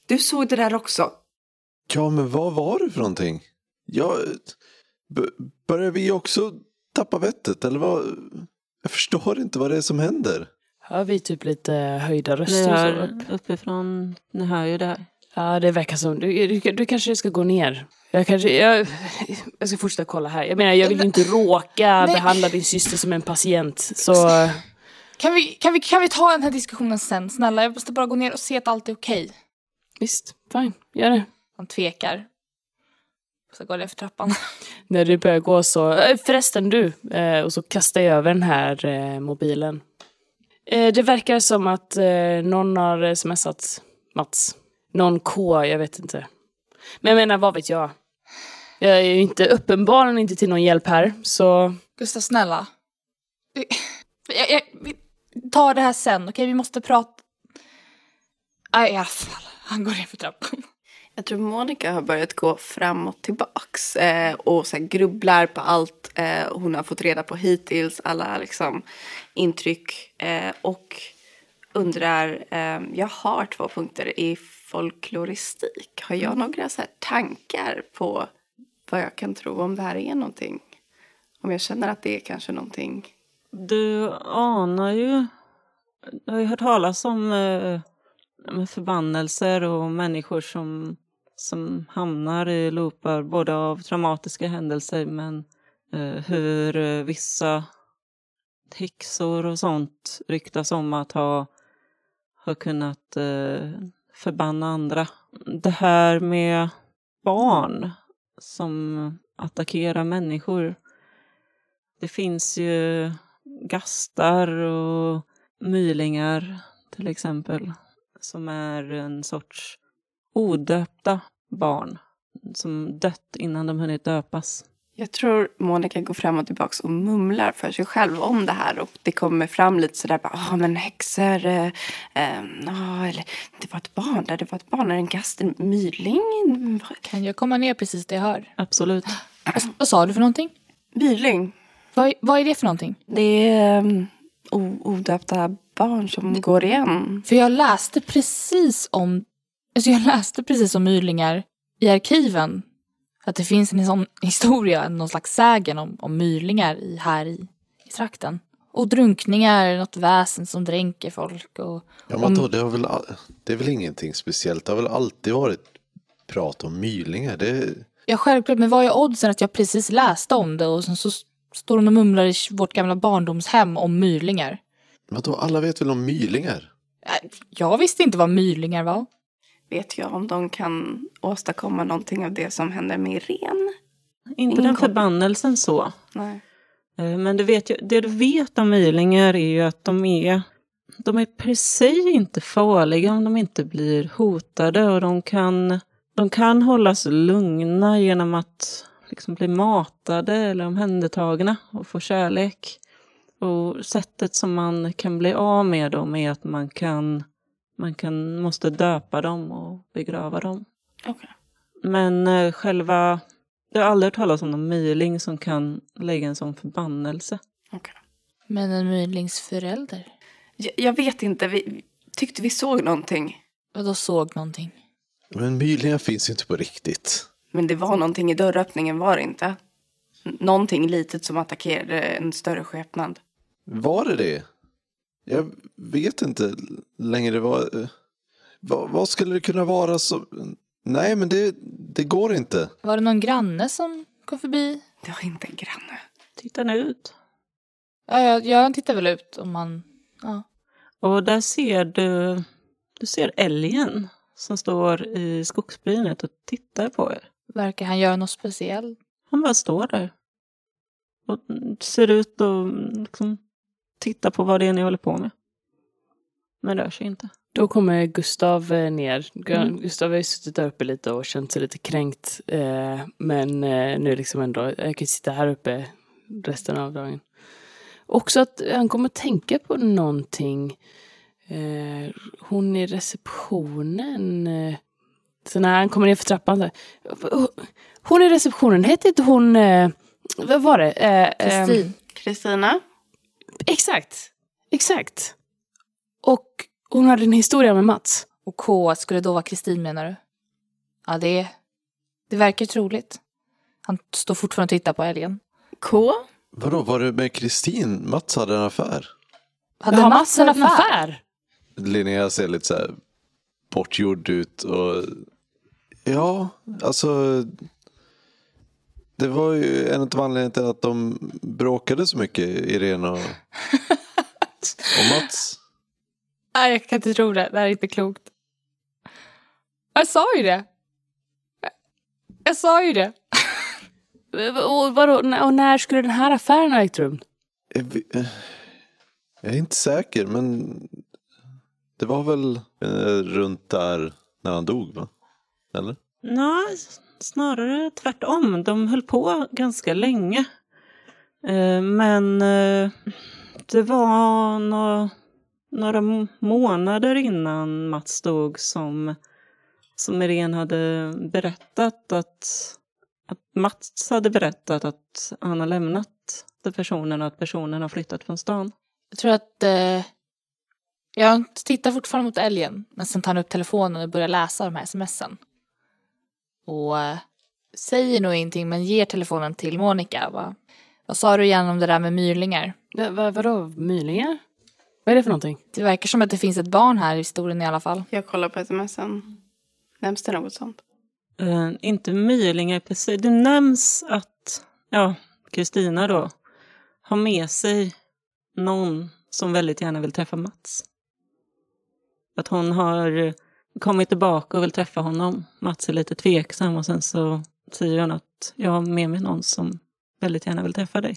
[0.07, 1.13] Du såg det där också.
[1.95, 3.43] Ja, men vad var det för någonting?
[3.85, 4.17] Ja,
[5.09, 5.23] b-
[5.69, 6.53] börjar vi också
[6.95, 8.05] tappa vettet eller vad?
[8.83, 10.49] Jag förstår inte vad det är som händer.
[10.81, 12.65] Hör vi typ lite höjda Ni röster?
[12.65, 13.23] så hör upp?
[13.31, 15.05] uppifrån, ni hör ju det här.
[15.35, 16.19] Ja, det verkar som.
[16.19, 17.87] Du, du, du kanske ska gå ner.
[18.15, 18.87] Jag, kanske, jag,
[19.59, 20.45] jag ska fortsätta kolla här.
[20.45, 22.15] Jag menar, jag vill ju inte råka Nej.
[22.15, 23.79] behandla din syster som en patient.
[23.81, 24.15] Så
[25.17, 27.31] Kan vi, kan, vi, kan vi ta den här diskussionen sen?
[27.31, 29.33] Snälla, jag måste bara gå ner och se att allt är okej.
[30.01, 31.25] visst, fine, gör det.
[31.57, 32.27] Han tvekar.
[33.53, 34.35] Så går jag för trappan.
[34.87, 38.43] När du börjar gå så, eh, förresten du, eh, och så kastar jag över den
[38.43, 39.81] här eh, mobilen.
[40.65, 41.97] Det verkar som att
[42.45, 43.83] någon har smsat
[44.15, 44.57] Mats.
[44.93, 46.27] Någon K, jag vet inte.
[47.01, 47.91] Men jag menar, vad vet jag?
[48.83, 52.67] Jag är ju inte, uppenbarligen inte till någon hjälp här, så Gustav, snälla.
[53.55, 53.65] Vi,
[54.37, 54.95] jag, jag, vi
[55.51, 56.47] tar det här sen, okej?
[56.47, 57.23] Vi måste prata.
[58.73, 59.43] Nej, i alla fall.
[59.65, 60.63] Han går ner för trappan.
[61.15, 65.61] Jag tror Monica har börjat gå fram och tillbaks eh, och så här grubblar på
[65.61, 68.83] allt eh, hon har fått reda på hittills, alla liksom,
[69.35, 70.23] intryck.
[70.23, 70.97] Eh, och
[71.73, 76.03] undrar, eh, jag har två punkter i folkloristik.
[76.03, 78.29] Har jag några så här tankar på
[78.93, 80.61] vad jag kan tro om det här är någonting?
[81.43, 83.07] Om jag känner att det är kanske någonting.
[83.51, 85.27] Du anar ju,
[86.25, 87.81] du har ju hört talas om eh,
[88.67, 90.97] förbannelser och människor som
[91.37, 95.45] som hamnar i loopar både av traumatiska händelser men
[95.93, 97.65] eh, hur eh, vissa
[98.75, 101.47] häxor och sånt ryktas om att ha,
[102.45, 103.71] ha kunnat eh,
[104.15, 105.09] förbanna andra.
[105.63, 106.69] Det här med
[107.25, 107.91] barn
[108.39, 110.75] som attackerar människor.
[112.01, 113.11] Det finns ju
[113.45, 115.27] gastar och
[115.59, 116.59] mylingar
[116.91, 117.73] till exempel
[118.21, 119.79] som är en sorts
[120.33, 121.99] odöpta barn
[122.55, 124.65] som dött innan de hunnit döpas.
[125.03, 128.79] Jag tror Monica går fram och tillbaka och mumlar för sig själv om det här.
[128.79, 131.67] Och det kommer fram lite sådär, ja men häxor, eh,
[132.15, 133.25] eh, ah, eller
[133.59, 136.81] det var ett barn där, det var ett barn, en gast, en myrling.
[137.01, 138.53] Kan jag komma ner precis det jag hör?
[138.57, 139.05] Absolut.
[139.45, 140.51] Vad, vad sa du för någonting?
[140.95, 141.53] Myrling,
[141.95, 142.95] Vad, vad är det för någonting?
[143.07, 144.07] det är um,
[144.83, 147.23] odöpta barn som går igen.
[147.27, 149.25] För jag läste precis om,
[149.77, 151.43] alltså jag läste precis om myrlingar
[151.81, 152.63] i arkiven.
[153.25, 157.47] Att det finns en sån historia, någon slags sägen om, om myrlingar i, här i,
[157.85, 158.41] i trakten.
[158.73, 161.59] Och drunkningar, något väsen som dränker folk.
[161.59, 162.87] Och, Ja, men då, det, har väl,
[163.45, 164.65] det är väl ingenting speciellt.
[164.65, 165.61] Det har väl alltid varit
[166.27, 167.37] prat om mylingar.
[167.37, 167.75] Det,
[168.07, 171.11] ja, självklart, men vad är oddsen att jag precis läste om det och sen så
[171.55, 174.59] står hon och mumlar i vårt gamla barndomshem om myrlingar.
[175.11, 176.73] vadå, alla vet väl om mylingar?
[177.07, 179.07] Äh, Jag visste inte vad myrlingar var.
[179.73, 183.73] Vet jag om de kan åstadkomma någonting av det som händer med Irene?
[184.37, 185.93] Inte Ingen den förbannelsen så.
[186.15, 186.41] Nej.
[186.99, 190.43] Eh, Men du vet det du vet om mylingar är ju att de är,
[190.99, 195.81] de är per se inte farliga om de inte blir hotade och de kan,
[196.17, 202.79] de kan hållas lugna genom att liksom bli matade eller omhändertagna och få kärlek.
[203.41, 207.25] Och sättet som man kan bli av med dem är att man kan,
[207.83, 210.65] man kan, måste döpa dem och begrava dem.
[211.07, 211.31] Okej.
[211.83, 213.21] Men eh, själva,
[213.73, 217.39] jag har aldrig hört talas om någon myling som kan lägga en sån förbannelse.
[217.73, 217.95] okej.
[218.47, 220.07] Men en myrlings förälder?
[220.57, 221.85] Jag, jag vet inte, vi
[222.17, 223.37] tyckte vi såg någonting.
[223.75, 224.71] Vadå såg någonting?
[225.35, 227.27] Men mylingar finns ju inte på riktigt.
[227.53, 229.55] Men det var någonting i dörröppningen, var det inte?
[230.25, 233.21] N- Någonting litet som attackerade en större skepnad.
[233.65, 234.43] Var det det?
[235.25, 236.55] Jag vet inte
[236.99, 237.89] längre vad,
[238.61, 240.27] vad, vad skulle det kunna vara som...
[240.85, 241.55] Nej, men det,
[241.95, 242.71] det går inte.
[242.81, 244.83] Var det någon granne som kom förbi?
[245.05, 246.01] Det var inte en granne.
[246.35, 247.15] Titta nu ut.
[248.07, 249.83] Ja, jag, jag tittar väl ut om man...
[250.23, 250.43] Ja.
[251.01, 252.43] Och där ser du,
[253.01, 257.31] du ser älgen som står i skogsbrynet och tittar på er.
[257.55, 258.99] Verkar han göra något speciellt?
[259.31, 260.13] Han bara står där.
[261.27, 261.39] Och
[261.81, 263.39] ser ut och liksom
[264.03, 265.31] tittar på vad det är ni håller på med.
[266.63, 267.29] Men rör sig inte.
[267.53, 269.27] Då kommer Gustav eh, ner.
[269.47, 269.81] Mm.
[269.81, 272.41] Gustav har ju suttit där uppe lite och känt sig lite kränkt.
[272.47, 275.87] Eh, men eh, nu liksom ändå, jag kan ju sitta här uppe
[276.45, 277.21] resten av dagen.
[278.07, 280.77] Också att han kommer tänka på någonting.
[281.47, 284.49] Eh, hon i receptionen.
[285.49, 286.73] Så när han kommer ner för trappan så här,
[288.03, 289.53] Hon i receptionen, hette inte hon...
[290.39, 291.35] Vad var det?
[291.39, 291.93] Kristin?
[292.13, 292.81] Kristina?
[293.67, 294.31] Exakt.
[294.71, 295.35] Exakt.
[296.21, 296.49] Och
[296.91, 298.27] hon hade en historia med Mats.
[298.45, 300.15] Och K skulle då vara Kristin menar du?
[301.07, 301.49] Ja, det,
[302.31, 303.21] det verkar troligt.
[303.81, 305.41] Han står fortfarande och tittar på älgen.
[305.81, 306.13] K?
[306.51, 308.11] Vadå, var det med Kristin?
[308.11, 309.09] Mats hade en affär?
[309.81, 311.23] Hade Har Mats en affär?
[311.77, 312.95] Linnea ser lite så här
[313.71, 315.05] bortgjord ut och
[316.05, 316.49] ja,
[316.83, 317.43] alltså
[319.23, 323.19] det var ju en av anledningarna till att de bråkade så mycket, Irene och,
[324.99, 325.59] och Mats.
[326.55, 327.49] Nej, jag kan inte tro det.
[327.53, 328.23] Det här är inte klokt.
[329.93, 330.65] Jag sa ju det.
[332.45, 333.13] Jag sa ju det.
[334.65, 337.21] Och, vadå, och när skulle den här affären ha ägt rum?
[339.43, 340.79] Jag är inte säker, men
[341.97, 345.09] det var väl eh, runt där när han dog, va?
[345.75, 345.97] Eller?
[346.23, 346.77] Nej,
[347.23, 348.65] snarare tvärtom.
[348.65, 350.45] De höll på ganska länge.
[351.47, 352.91] Eh, men eh,
[353.67, 354.59] det var
[355.77, 359.15] några månader innan Mats dog som,
[359.97, 362.77] som Irene hade berättat att,
[363.29, 366.09] att Mats hade berättat att han har lämnat
[366.65, 368.73] den personen och att personen har flyttat från stan.
[369.11, 369.63] Jag tror att...
[369.63, 370.05] Eh,
[371.15, 372.85] jag tittar fortfarande mot älgen.
[372.91, 375.39] Men sen tar han upp telefonen och börjar läsa de här smsen.
[376.65, 377.19] Och eh,
[377.77, 380.31] säger nog ingenting men ger telefonen till Monica.
[380.31, 380.55] Va?
[381.07, 382.75] Vad sa du igen om det där med myrlingar?
[382.97, 384.39] Va, va, vadå, mylingar?
[385.05, 385.59] Vad är det för någonting?
[385.75, 388.05] Det verkar som att det finns ett barn här i historien i alla fall.
[388.11, 389.37] Jag kollar på smsen.
[389.99, 390.83] Nämns det något sånt?
[391.41, 393.23] Eh, inte Mylingar precis.
[393.23, 395.15] Det nämns att ja,
[395.51, 396.31] Kristina då
[397.03, 397.95] har med sig
[398.57, 400.85] någon som väldigt gärna vill träffa Mats.
[402.37, 403.35] Att hon har
[403.81, 405.45] kommit tillbaka och vill träffa honom.
[405.59, 409.43] Mats är lite tveksam och sen så säger hon att jag har med mig någon
[409.43, 409.79] som
[410.21, 411.17] väldigt gärna vill träffa dig.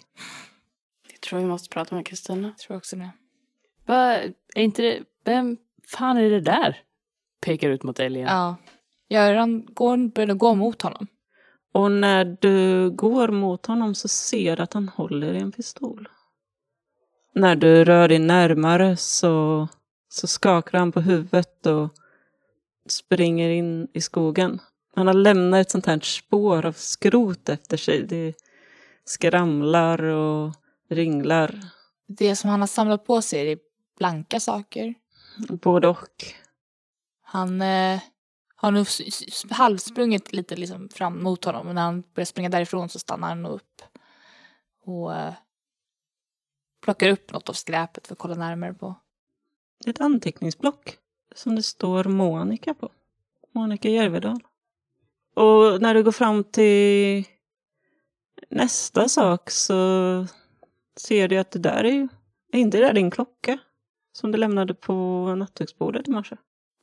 [1.12, 2.48] Jag tror vi måste prata med Kristina.
[2.48, 3.10] Jag tror också det.
[3.86, 4.14] Va,
[4.56, 6.78] är inte det, vem fan är det där?
[7.42, 8.28] Pekar ut mot älgen.
[8.28, 8.56] Ja.
[9.10, 11.08] Göran går, börjar gå mot honom.
[11.74, 16.10] Och när du går mot honom så ser du att han håller i en pistol.
[17.34, 19.68] När du rör dig närmare så,
[20.10, 21.90] så skakar han på huvudet och
[22.86, 24.62] springer in i skogen.
[24.96, 28.04] Han har lämnat ett sånt här spår av skrot efter sig.
[28.04, 28.34] Det
[29.06, 30.54] skramlar och
[30.90, 31.60] ringlar.
[32.08, 33.60] Det som han har samlat på sig är
[33.98, 34.94] blanka saker.
[35.50, 36.26] Både och.
[37.22, 38.02] Han eh,
[38.56, 38.88] har nog
[39.50, 41.68] halvsprungit lite liksom fram mot honom.
[41.68, 43.82] Och när han börjar springa därifrån så stannar han upp.
[44.86, 45.34] Och eh,
[46.82, 48.96] plockar upp något av skräpet för att kolla närmare på.
[49.86, 50.98] Ett anteckningsblock
[51.36, 52.90] som det står Monica på.
[53.54, 54.40] Monica Järvedal.
[55.36, 57.24] Och när du går fram till
[58.50, 59.76] nästa sak så
[60.98, 62.08] ser du att det där är ju,
[62.52, 63.58] är inte det där din klocka?
[64.14, 64.94] Som du lämnade på
[65.36, 66.36] nattduksbordet i morse.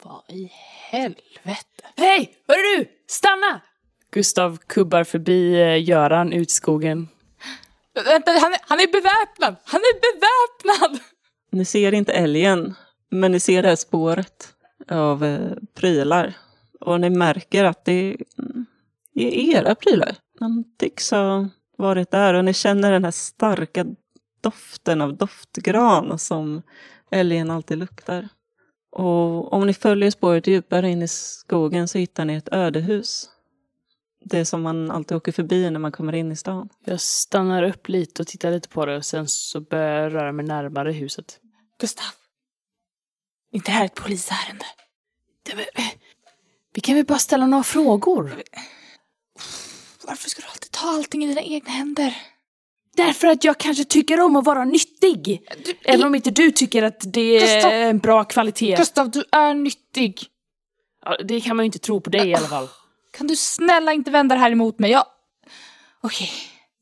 [0.02, 0.50] Vad i
[0.90, 1.84] helvete?
[1.96, 2.36] Hej!
[2.48, 2.88] Hörru du!
[3.06, 3.60] Stanna!
[4.10, 7.08] Gustav kubbar förbi eh, Göran ut i skogen.
[7.94, 9.56] Vänta, han är, han är beväpnad!
[9.64, 11.00] Han är beväpnad!
[11.50, 12.74] Ni ser inte älgen,
[13.12, 14.54] men ni ser det här spåret
[14.88, 16.36] av eh, prylar.
[16.80, 18.16] Och ni märker att det
[19.14, 20.16] är era prylar.
[20.40, 21.48] Han tycks ha
[21.78, 23.86] varit där och ni känner den här starka
[24.40, 26.62] doften av doftgran som
[27.10, 28.28] älgen alltid luktar.
[28.92, 33.28] Och om ni följer spåret djupare in i skogen så hittar ni ett ödehus.
[34.24, 36.68] Det som man alltid åker förbi när man kommer in i stan.
[36.84, 40.32] Jag stannar upp lite och tittar lite på det och sen så börjar jag röra
[40.32, 41.40] mig närmare huset.
[41.80, 42.21] Gustav.
[43.52, 44.64] Inte det här ett polisärende.
[46.74, 48.42] Vi kan väl bara ställa några frågor?
[50.04, 52.16] Varför ska du alltid ta allting i dina egna händer?
[52.96, 55.42] Därför att jag kanske tycker om att vara nyttig.
[55.64, 57.72] Du, Även om inte du tycker att det Gustav!
[57.72, 58.76] är en bra kvalitet.
[58.76, 60.26] Gustav, du är nyttig.
[61.04, 62.68] Ja, det kan man ju inte tro på dig i alla fall.
[63.12, 64.90] Kan du snälla inte vända det här emot mig?
[64.90, 65.04] Jag...
[66.00, 66.30] Okej,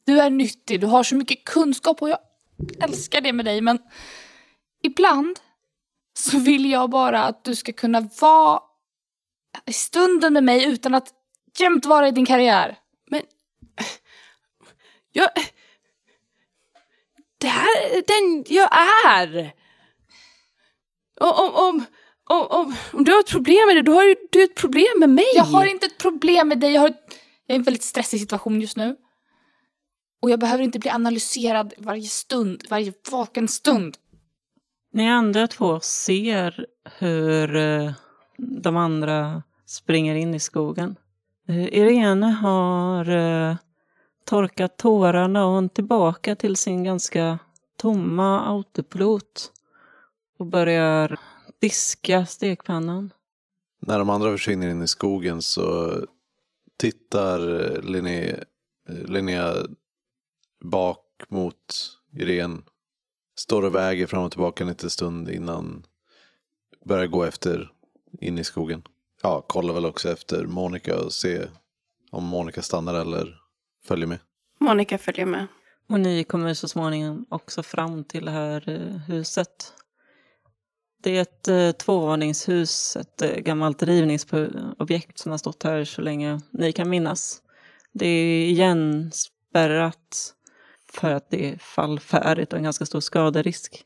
[0.05, 2.19] du är nyttig, du har så mycket kunskap och jag
[2.81, 3.79] älskar det med dig, men
[4.83, 5.39] ibland
[6.21, 8.61] så vill jag bara att du ska kunna vara
[9.67, 11.09] i stunden med mig utan att
[11.59, 12.79] jämt vara i din karriär.
[13.11, 13.23] Men...
[15.13, 15.29] Jag...
[17.39, 18.69] Det här är den jag
[19.07, 19.53] är!
[21.21, 21.85] Om, om,
[22.25, 24.99] om, om, om, du har ett problem med det, då har ju du ett problem
[24.99, 25.27] med mig.
[25.35, 27.83] Jag har inte ett problem med dig, jag, har ett, jag är i en väldigt
[27.83, 28.97] stressig situation just nu.
[30.23, 33.97] Och jag behöver inte bli analyserad varje stund, varje vaken stund.
[34.93, 36.67] Ni andra två ser
[36.99, 37.93] hur eh,
[38.39, 40.97] de andra springer in i skogen.
[41.49, 43.57] Eh, Irene har eh,
[44.25, 47.39] torkat tårarna och hon är tillbaka till sin ganska
[47.77, 49.53] tomma autopilot
[50.39, 51.21] och börjar
[51.61, 53.13] diska stekpannan.
[53.81, 55.95] När de andra försvinner in i skogen så
[56.77, 57.39] tittar
[57.83, 58.37] Linnea,
[58.89, 59.55] Linnea
[60.65, 61.57] bak mot
[62.13, 62.63] Irene.
[63.41, 65.87] Står och väger fram och tillbaka en liten stund innan
[66.85, 67.73] börjar gå efter
[68.21, 68.83] in i skogen.
[69.23, 71.47] Ja, kollar väl också efter Monica och se
[72.11, 73.37] om Monica stannar eller
[73.85, 74.19] följer med.
[74.59, 75.47] Monica följer med.
[75.89, 79.73] Och ni kommer så småningom också fram till det här eh, huset.
[81.03, 86.41] Det är ett eh, tvåvåningshus, ett eh, gammalt rivningsobjekt som har stått här så länge
[86.51, 87.43] ni kan minnas.
[87.93, 90.35] Det är igenspärrat
[90.93, 93.85] för att det är fallfärdigt och en ganska stor skaderisk.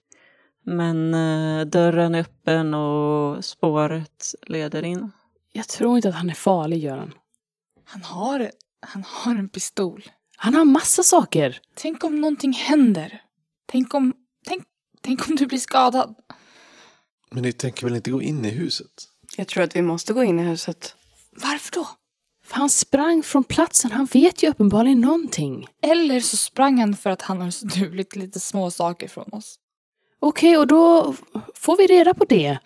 [0.64, 5.12] Men eh, dörren är öppen och spåret leder in.
[5.52, 7.14] Jag tror inte att han är farlig, Göran.
[7.84, 8.50] Han har,
[8.80, 10.04] han har en pistol.
[10.36, 11.60] Han har massa saker.
[11.74, 13.22] Tänk om någonting händer.
[13.66, 14.12] Tänk om,
[14.46, 14.64] tänk,
[15.00, 16.14] tänk om du blir skadad.
[17.30, 19.08] Men ni tänker väl inte gå in i huset?
[19.36, 20.96] Jag tror att vi måste gå in i huset.
[21.30, 21.88] Varför då?
[22.44, 23.90] För han sprang från platsen.
[23.90, 25.66] Han vet ju uppenbarligen någonting.
[25.82, 29.58] Eller så sprang han för att han har stulit lite små saker från oss.
[30.20, 31.14] Okej, och då
[31.54, 32.58] får vi reda på det.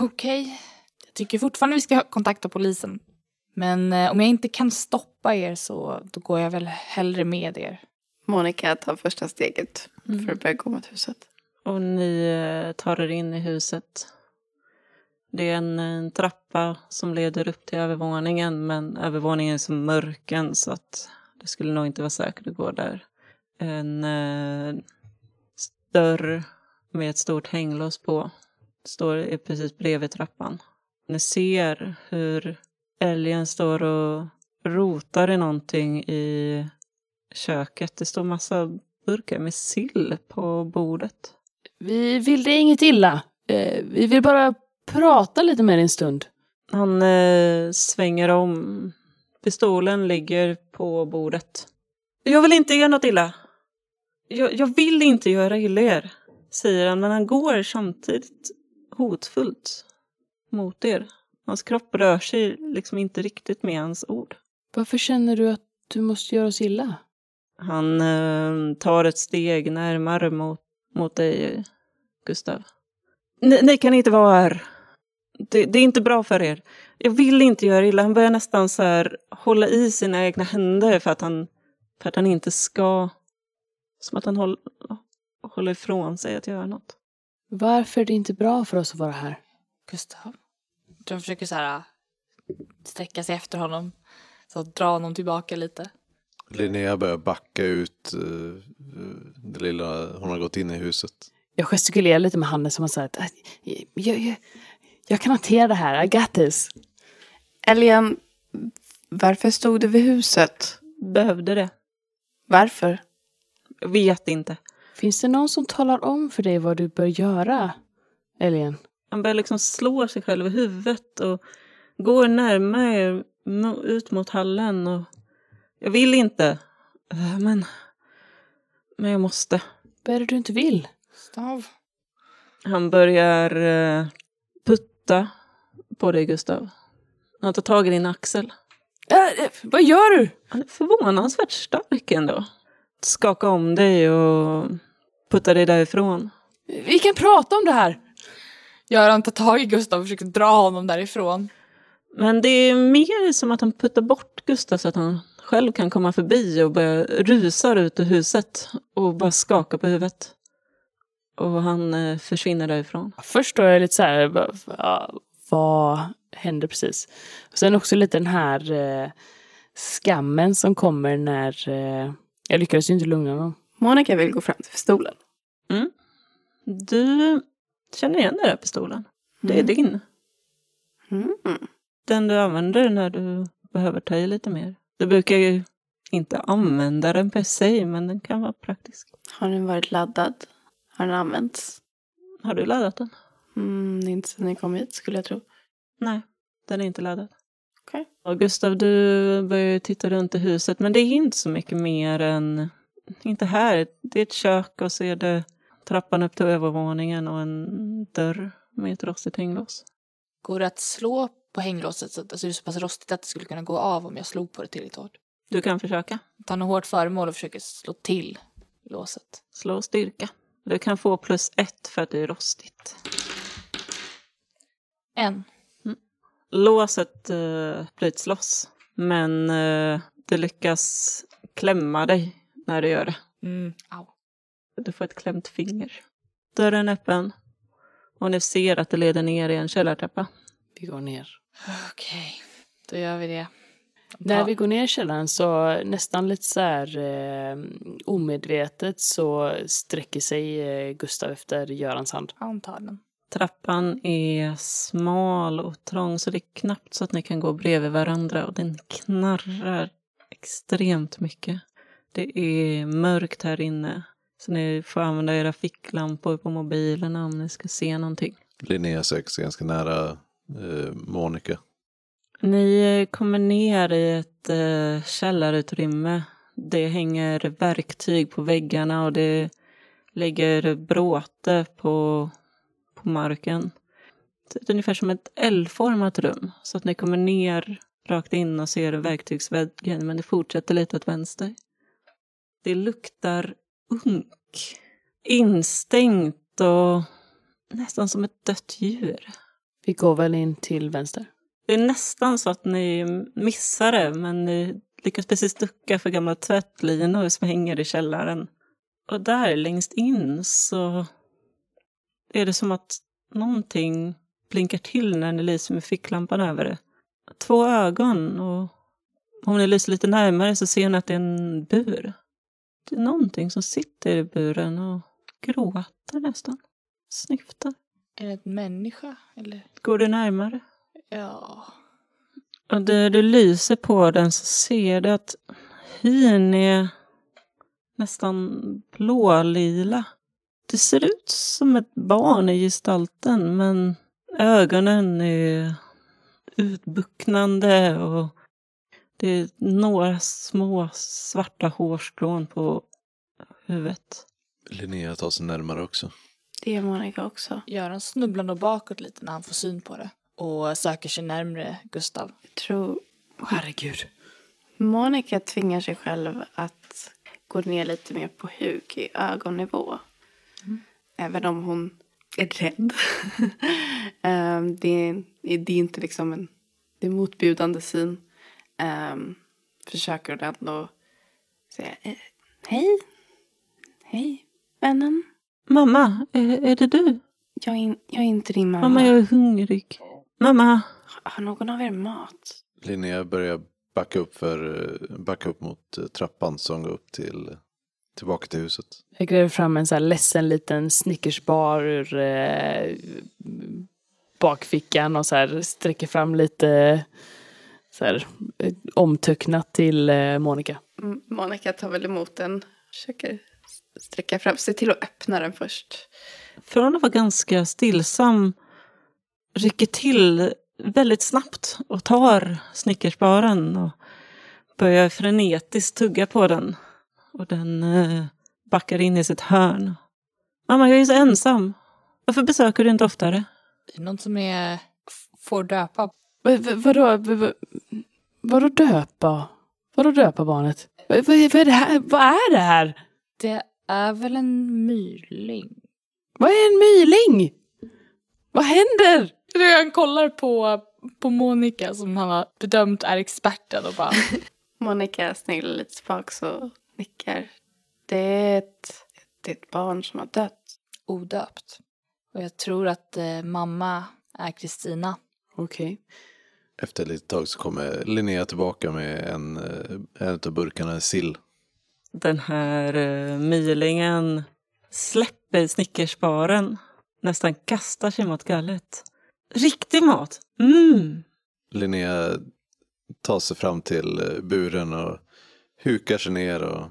[0.00, 0.60] Okej.
[1.04, 2.98] Jag tycker fortfarande vi ska kontakta polisen.
[3.54, 7.58] Men eh, om jag inte kan stoppa er så då går jag väl hellre med
[7.58, 7.80] er.
[8.26, 11.16] Monica tar första steget för att börja gå mot huset.
[11.64, 14.06] Och ni eh, tar er in i huset.
[15.32, 20.54] Det är en, en trappa som leder upp till övervåningen men övervåningen är så mörken
[20.54, 23.04] så att det skulle nog inte vara säkert att gå där.
[23.58, 24.74] En eh,
[25.92, 26.42] dörr
[26.90, 28.30] med ett stort hänglås på
[28.84, 30.58] står precis bredvid trappan.
[31.08, 32.56] Ni ser hur
[33.00, 34.26] älgen står och
[34.64, 36.66] rotar i någonting i
[37.34, 37.96] köket.
[37.96, 41.34] Det står massa burkar med sill på bordet.
[41.78, 43.22] Vi vill dig inget illa.
[43.48, 44.54] Eh, vi vill bara
[44.86, 46.26] prata lite med dig en stund.
[46.72, 48.92] Han eh, svänger om.
[49.44, 51.66] Pistolen ligger på bordet.
[52.22, 53.34] Jag vill inte göra något illa.
[54.28, 56.12] Jag, jag vill inte göra illa er,
[56.50, 58.50] säger han, men han går samtidigt
[58.96, 59.84] hotfullt
[60.50, 61.08] mot er.
[61.46, 64.36] Hans kropp rör sig liksom inte riktigt med hans ord.
[64.74, 66.94] Varför känner du att du måste göra oss illa?
[67.58, 70.60] Han eh, tar ett steg närmare mot,
[70.94, 71.64] mot dig,
[72.26, 72.62] Gustav.
[73.42, 74.64] Ni, ni kan inte vara här.
[75.38, 76.62] Det, det, är inte bra för er.
[76.98, 78.02] Jag vill inte göra illa.
[78.02, 81.46] Han börjar nästan så här hålla i sina egna händer för att han,
[82.02, 83.08] för att han inte ska...
[84.00, 84.56] Som att han håll,
[85.42, 86.96] håller ifrån sig att göra något.
[87.48, 89.40] Varför är det inte bra för oss att vara här?
[89.90, 90.32] Gustav.
[91.04, 91.82] De försöker så här
[92.84, 93.92] sträcka sig efter honom.
[94.46, 95.90] Så att dra honom tillbaka lite.
[96.48, 98.54] Linnea börjar backa ut uh,
[99.36, 101.32] det lilla, hon har gått in i huset.
[101.62, 103.18] Jag gestikulerar lite med handen som att säga att
[103.94, 104.34] jag, jag,
[105.08, 106.68] jag kan hantera det här, I got this.
[107.66, 108.16] Elian,
[109.08, 110.78] varför stod du vid huset?
[111.14, 111.70] Behövde det.
[112.46, 113.00] Varför?
[113.80, 114.56] Jag vet inte.
[114.94, 117.72] Finns det någon som talar om för dig vad du bör göra,
[118.40, 118.76] Elien?
[119.10, 121.42] Han börjar liksom slå sig själv i huvudet och
[121.98, 123.24] går närmare
[123.84, 124.86] ut mot hallen.
[124.86, 125.02] Och
[125.78, 126.58] jag vill inte,
[127.40, 127.64] men,
[128.98, 129.62] men jag måste.
[130.04, 130.88] Vad är det du inte vill?
[131.30, 131.66] Stav.
[132.64, 134.06] Han börjar uh,
[134.66, 135.28] putta
[135.98, 136.68] på dig, Gustav.
[137.40, 138.52] Han tar tag i din axel.
[139.10, 140.30] Äh, vad gör du?
[140.48, 142.44] Han är förvånansvärt stark ändå.
[143.02, 144.70] Skaka om dig och
[145.30, 146.30] putta dig därifrån.
[146.66, 148.00] Vi kan prata om det här.
[148.88, 151.48] Göran tar tag i Gustav och försöker dra honom därifrån.
[152.16, 155.90] Men det är mer som att han puttar bort Gustav så att han själv kan
[155.90, 160.34] komma förbi och börja rusa ut ur huset och bara skaka på huvudet.
[161.36, 163.12] Och han eh, försvinner därifrån.
[163.22, 165.18] Först då är jag lite så här, vad,
[165.50, 165.98] vad
[166.36, 167.08] hände precis?
[167.52, 169.10] Och sen också lite den här eh,
[169.74, 172.12] skammen som kommer när eh,
[172.48, 173.54] jag lyckades ju inte lugna honom.
[173.76, 175.14] Monica vill gå fram till pistolen.
[175.70, 175.90] Mm.
[176.64, 177.40] Du
[177.96, 179.04] känner igen den där pistolen.
[179.40, 179.66] Det är Mm.
[179.66, 180.00] din.
[181.10, 181.36] Mm.
[182.06, 184.74] Den du använder när du behöver ta i lite mer.
[184.98, 185.62] Du brukar ju
[186.10, 189.08] inte använda den per se, men den kan vara praktisk.
[189.38, 190.34] Har den varit laddad?
[191.02, 191.82] Har den använts?
[192.42, 193.08] Har du laddat den?
[193.56, 195.40] Mm, inte sedan ni kom hit skulle jag tro.
[196.00, 196.20] Nej,
[196.68, 197.28] den är inte laddad.
[197.86, 198.08] Okej.
[198.24, 202.18] Och Gustav, du börjar titta runt i huset, men det är inte så mycket mer
[202.18, 202.68] än...
[203.22, 203.86] Inte här.
[204.02, 205.44] Det är ett kök och så är det
[205.84, 209.84] trappan upp till övervåningen och en dörr med ett rostigt hänglås.
[210.42, 213.22] Går det att slå på hänglåset så att alltså det är så pass rostigt att
[213.22, 215.16] det skulle kunna gå av om jag slog på det tillräckligt hårt?
[215.50, 218.38] Du kan försöka Ta något hårt föremål och försöker slå till
[218.84, 219.42] låset.
[219.50, 220.28] slå styrka.
[220.64, 222.96] Du kan få plus ett för att det är rostigt.
[225.14, 225.44] En.
[226.50, 232.36] Låset uh, bryts loss, men uh, det lyckas klämma dig
[232.66, 233.16] när du gör det.
[233.42, 233.74] Mm.
[234.76, 235.92] Du får ett klämt finger.
[236.56, 237.32] Dörren är öppen
[238.18, 240.26] och ni ser att det leder ner i en källartrappa.
[240.80, 241.28] Vi går ner.
[241.92, 242.42] Okej,
[242.88, 243.46] då gör vi det.
[244.18, 247.56] När vi går ner i källaren så nästan lite så här eh,
[248.06, 252.32] omedvetet så sträcker sig eh, Gustav efter Görans hand.
[252.38, 252.98] Antagligen.
[253.32, 257.90] Trappan är smal och trång så det är knappt så att ni kan gå bredvid
[257.90, 259.90] varandra och den knarrar
[260.30, 261.60] extremt mycket.
[262.12, 264.02] Det är mörkt här inne
[264.38, 268.36] så ni får använda era ficklampor på mobilerna om ni ska se någonting.
[268.60, 271.58] Linnea söker sig ganska nära eh, Monica.
[272.42, 276.22] Ni kommer ner i ett eh, källarutrymme.
[276.54, 279.50] Det hänger verktyg på väggarna och det
[280.12, 282.30] ligger bråte på,
[282.94, 283.70] på marken.
[284.52, 286.50] Det är ungefär som ett L-format rum.
[286.62, 291.08] Så att ni kommer ner rakt in och ser verktygsväggen men det fortsätter lite åt
[291.08, 291.54] vänster.
[292.64, 293.54] Det luktar
[294.04, 294.76] unk.
[295.24, 297.02] Instängt och
[297.72, 299.28] nästan som ett dött djur.
[299.86, 301.26] Vi går väl in till vänster.
[301.66, 303.04] Det är nästan så att ni
[303.34, 308.48] missar det, men ni lyckas precis ducka för gamla tvättlinor som hänger i källaren.
[309.10, 311.06] Och där längst in så
[312.34, 312.98] är det som att
[313.34, 314.14] någonting
[314.50, 316.78] blinkar till när ni lyser med ficklampan över det.
[317.38, 318.68] Två ögon och
[319.46, 322.12] om ni lyser lite närmare så ser ni att det är en bur.
[322.90, 325.00] Det är någonting som sitter i buren och
[325.40, 326.58] gråter nästan.
[327.08, 327.74] Snyftar.
[328.16, 329.16] Är det en människa?
[329.36, 329.66] Eller?
[329.82, 330.60] Går du närmare?
[331.12, 331.66] Ja.
[332.72, 335.34] Och när du lyser på den så ser du att
[336.00, 336.88] hyn är
[337.96, 338.62] nästan
[338.96, 340.04] blålila.
[340.70, 343.96] Det ser ut som ett barn i gestalten men
[344.38, 345.74] ögonen är
[346.56, 348.28] utbucknande och
[349.16, 352.82] det är några små svarta hårstrån på
[353.66, 354.26] huvudet.
[354.70, 356.10] Linnea tar sig närmare också.
[356.62, 357.60] Det är Monica också.
[357.66, 360.10] Göran snubblar nog bakåt lite när han får syn på det.
[360.34, 362.32] Och söker sig närmre Gustav.
[362.42, 363.00] Jag tror
[363.48, 364.06] Herregud.
[364.76, 367.10] Monica tvingar sig själv att
[367.48, 369.98] gå ner lite mer på huk i ögonnivå.
[371.16, 371.98] Även om hon
[372.36, 372.92] är rädd.
[374.22, 375.24] Ehm, det, är,
[375.58, 376.48] det är inte liksom en
[377.02, 378.20] det är motbjudande syn.
[379.12, 379.34] Um,
[379.86, 380.88] försöker hon ändå
[381.74, 382.14] säga eh,
[382.66, 382.98] hej.
[384.04, 384.44] Hej,
[384.80, 385.22] vännen.
[385.68, 387.20] Mamma, är, är det du?
[387.54, 388.88] Jag är, jag är inte din mamma.
[388.88, 389.98] Mamma, jag är hungrig.
[390.42, 390.80] Mamma,
[391.22, 392.62] Har någon av er mat?
[392.82, 393.60] Linnea börjar
[393.94, 397.56] backa upp, för, backa upp mot eh, trappan som går upp till,
[398.16, 398.86] tillbaka till huset.
[399.18, 402.96] Jag gräver fram en så här ledsen liten snickersbar ur eh,
[404.38, 407.04] bakfickan och så här sträcker fram lite
[407.90, 408.26] så här,
[408.58, 410.80] eh, omtöcknat till eh, Monica.
[411.02, 412.64] Mm, Monica tar väl emot den.
[412.88, 413.38] Försöker
[414.00, 414.56] sträcka fram.
[414.56, 416.08] Se till att öppna den först.
[416.64, 418.52] från att vara ganska stillsam
[419.54, 423.90] rycker till väldigt snabbt och tar snickersbaren och
[424.78, 426.76] börjar frenetiskt tugga på den.
[427.32, 428.24] Och den eh,
[428.70, 429.94] backar in i sitt hörn.
[430.68, 431.74] Mamma, jag är så ensam.
[432.24, 433.44] Varför besöker du inte oftare?
[433.98, 434.78] Någon som är,
[435.38, 436.06] får döpa.
[436.42, 437.52] Va- Vadå, va- va-
[438.40, 439.48] vadå döpa?
[439.94, 440.88] Vadå döpa barnet?
[441.08, 441.98] Va- Vad är det här?
[442.00, 443.06] Vad är det här?
[443.36, 445.74] Det är väl en myrling?
[446.38, 447.52] Vad är en myling?
[448.52, 449.30] Vad händer?
[449.54, 450.82] Han kollar på,
[451.20, 454.12] på Monica som han har bedömt är experten och bara
[454.78, 457.50] Monica sneglar lite tillbaka och nickar.
[458.06, 458.94] Det är ett,
[459.40, 460.78] det är ett barn som har dött.
[461.06, 461.78] odöpt.
[462.34, 464.04] Och jag tror att eh, mamma
[464.38, 465.16] är Kristina.
[465.56, 466.00] Okej.
[466.82, 471.36] Efter ett litet tag så kommer Linnea tillbaka med en, eh, en av burkarna sill.
[472.12, 474.42] Den här uh, mylingen
[474.90, 476.76] släpper snickersbaren.
[477.22, 479.02] Nästan kastar sig mot gallret.
[479.54, 480.40] Riktig mat!
[480.60, 481.22] Mm!
[481.70, 482.38] Linnea
[483.20, 485.18] tar sig fram till eh, buren och
[485.82, 486.86] hukar sig ner och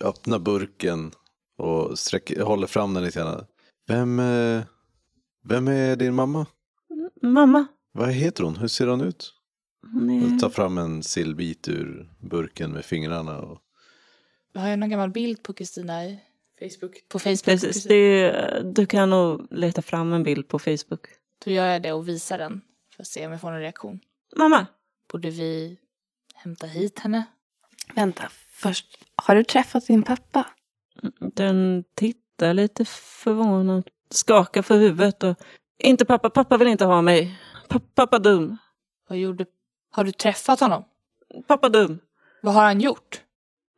[0.00, 1.12] öppnar burken
[1.58, 3.44] och sträcker, håller fram den lite grann.
[3.86, 4.62] Vem, eh,
[5.44, 6.46] vem är din mamma?
[7.22, 8.56] Mamma, Vad heter hon?
[8.56, 9.34] Hur ser hon ut?
[9.92, 10.38] hon är...
[10.38, 13.38] Tar fram en sillbit ur burken med fingrarna.
[13.38, 13.58] Och...
[14.52, 16.20] Vi har ju någon gammal bild på Kristina i
[16.60, 17.08] Facebook.
[17.08, 17.44] på Facebook.
[17.44, 21.06] Precis, det, du kan nog leta fram en bild på Facebook.
[21.44, 22.60] Då gör jag det och visar den
[22.96, 24.00] för att se om jag får någon reaktion.
[24.36, 24.66] Mamma!
[25.12, 25.78] Borde vi
[26.34, 27.24] hämta hit henne?
[27.94, 28.86] Vänta, först.
[29.16, 30.46] Har du träffat din pappa?
[31.34, 35.36] Den tittar lite förvånad, skakar för huvudet och...
[35.82, 37.40] Inte pappa, pappa vill inte ha mig.
[37.68, 38.56] Pa- pappa dum.
[39.08, 39.46] Vad gjorde...
[39.90, 40.84] Har du träffat honom?
[41.46, 41.98] Pappa dum.
[42.42, 43.20] Vad har han gjort?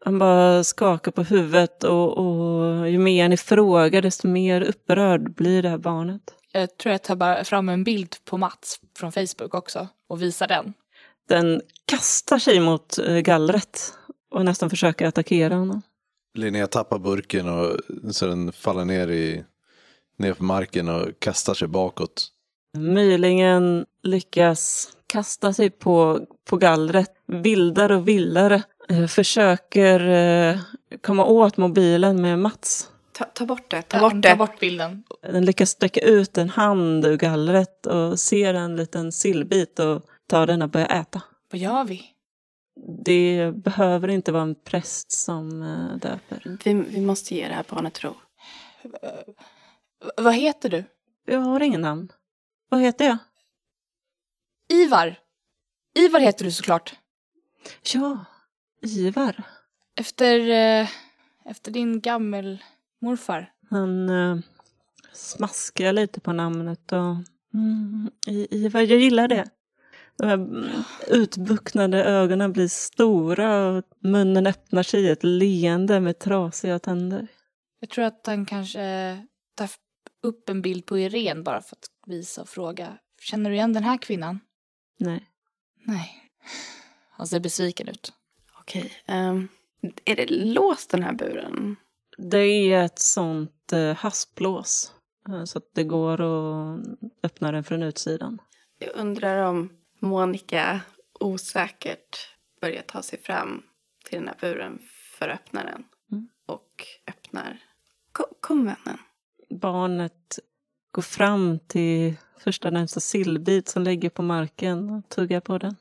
[0.05, 5.63] Han bara skakar på huvudet och, och ju mer ni frågar desto mer upprörd blir
[5.63, 6.35] det här barnet.
[6.53, 10.49] Jag tror jag tar bara fram en bild på Mats från Facebook också och visar
[10.49, 10.75] den.
[11.29, 13.95] Den kastar sig mot eh, gallret
[14.31, 15.83] och nästan försöker attackera honom.
[16.35, 17.77] Linnea tappar burken och
[18.15, 19.45] så den faller ner, i,
[20.17, 22.29] ner på marken och kastar sig bakåt.
[22.79, 28.63] Mylingen lyckas kasta sig på, på gallret vildare och vildare.
[28.89, 30.59] Eh, försöker eh,
[31.03, 32.92] komma åt mobilen med Mats.
[33.23, 34.29] Ta, ta bort det, ta Ja, bort det.
[34.29, 35.05] Ta bort bilden.
[35.23, 40.47] Den lyckas sträcka ut en hand ur gallret och ser en liten sillbit och tar
[40.47, 41.23] den och börjar äta.
[41.51, 42.05] Vad gör vi?
[43.05, 46.59] Det behöver inte vara en präst som eh, döper.
[46.65, 48.15] Vi, vi måste ge det här barnet ro.
[50.17, 50.85] Vad heter du?
[51.27, 52.13] Jag har ingen namn.
[52.69, 53.19] Vad heter jag?
[54.69, 55.19] Ivar.
[55.95, 56.95] Ivar heter du såklart.
[57.95, 58.25] Ja,
[58.83, 59.43] Ivar.
[60.01, 60.89] Efter, eh,
[61.45, 62.01] efter din
[63.07, 63.53] gammelmorfar.
[63.71, 64.39] Han eh,
[65.13, 67.17] smaskar lite på namnet och...
[67.55, 69.45] Mm, I- Ivar, jag gillar det.
[70.19, 70.65] De här mm,
[71.09, 77.27] utbucknade ögonen blir stora och munnen öppnar sig i ett leende med trasiga tänder.
[77.81, 79.19] Jag tror att han kanske
[79.55, 79.77] tar f-
[80.23, 82.99] upp en bild på Irene bara för att visa och fråga.
[83.21, 84.41] Känner du igen den här kvinnan?
[84.99, 85.25] Nej.
[85.85, 86.11] Nej.
[87.11, 88.13] Han ser besviken ut.
[88.61, 88.93] Okej.
[89.07, 89.49] ehm,
[90.05, 91.77] är det låst den här buren?
[92.19, 92.39] Det
[92.73, 94.93] är ett sånt eh, hasplås.
[95.29, 96.81] eh, Så att det går att
[97.23, 98.39] öppna den från utsidan.
[98.79, 100.81] Jag undrar om Monica
[101.21, 102.29] osäkert
[102.61, 103.63] börjar ta sig fram
[104.05, 104.79] till den här buren
[105.19, 105.85] för att öppna den.
[106.13, 106.29] Mm.
[106.47, 107.59] Och öppnar.
[108.13, 108.99] Kom, kom vännen.
[109.51, 110.39] Barnet
[110.93, 115.77] går fram till första närmsta sillbit som ligger på marken och tuggar på den.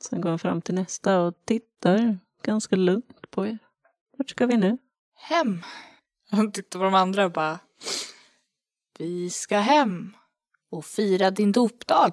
[0.00, 3.58] Sen går han fram till nästa och tittar ganska lugnt på er.
[4.18, 4.78] Vart ska vi nu?
[5.16, 5.62] Hem.
[6.30, 7.58] Han tittar på de andra och bara.
[8.98, 10.16] Vi ska hem
[10.70, 12.12] och fira din dopdag.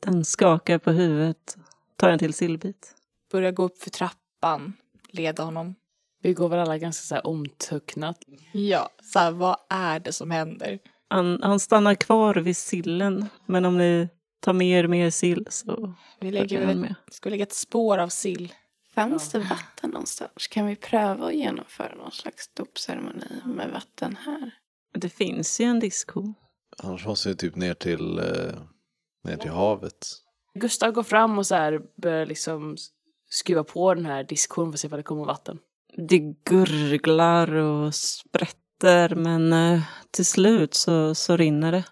[0.00, 1.56] Den skakar på huvudet,
[1.96, 2.94] tar en till sillbit.
[3.32, 4.72] Börjar gå upp för trappan,
[5.08, 5.74] leda honom.
[6.22, 8.16] Vi går väl alla ganska så här omtöcknat.
[8.52, 10.78] Ja, så här, vad är det som händer?
[11.08, 14.08] Han, han stannar kvar vid sillen, men om ni
[14.40, 16.94] tar med er mer sill så Vi lägger med.
[17.10, 18.52] ska vi lägga ett spår av sill.
[18.94, 20.46] Fanns det vatten någonstans?
[20.50, 24.50] Kan vi pröva att genomföra någon slags dopceremoni med vatten här?
[24.94, 26.34] Det finns ju en diskho.
[26.82, 28.62] Annars måste vi typ ner till, eh,
[29.24, 30.08] ner till havet.
[30.54, 32.76] Gustav går fram och så här börjar liksom
[33.28, 35.58] skruva på den här diskon för att se vad det kommer vatten.
[36.08, 41.84] Det gurglar och sprätter, men eh, till slut så, så rinner det.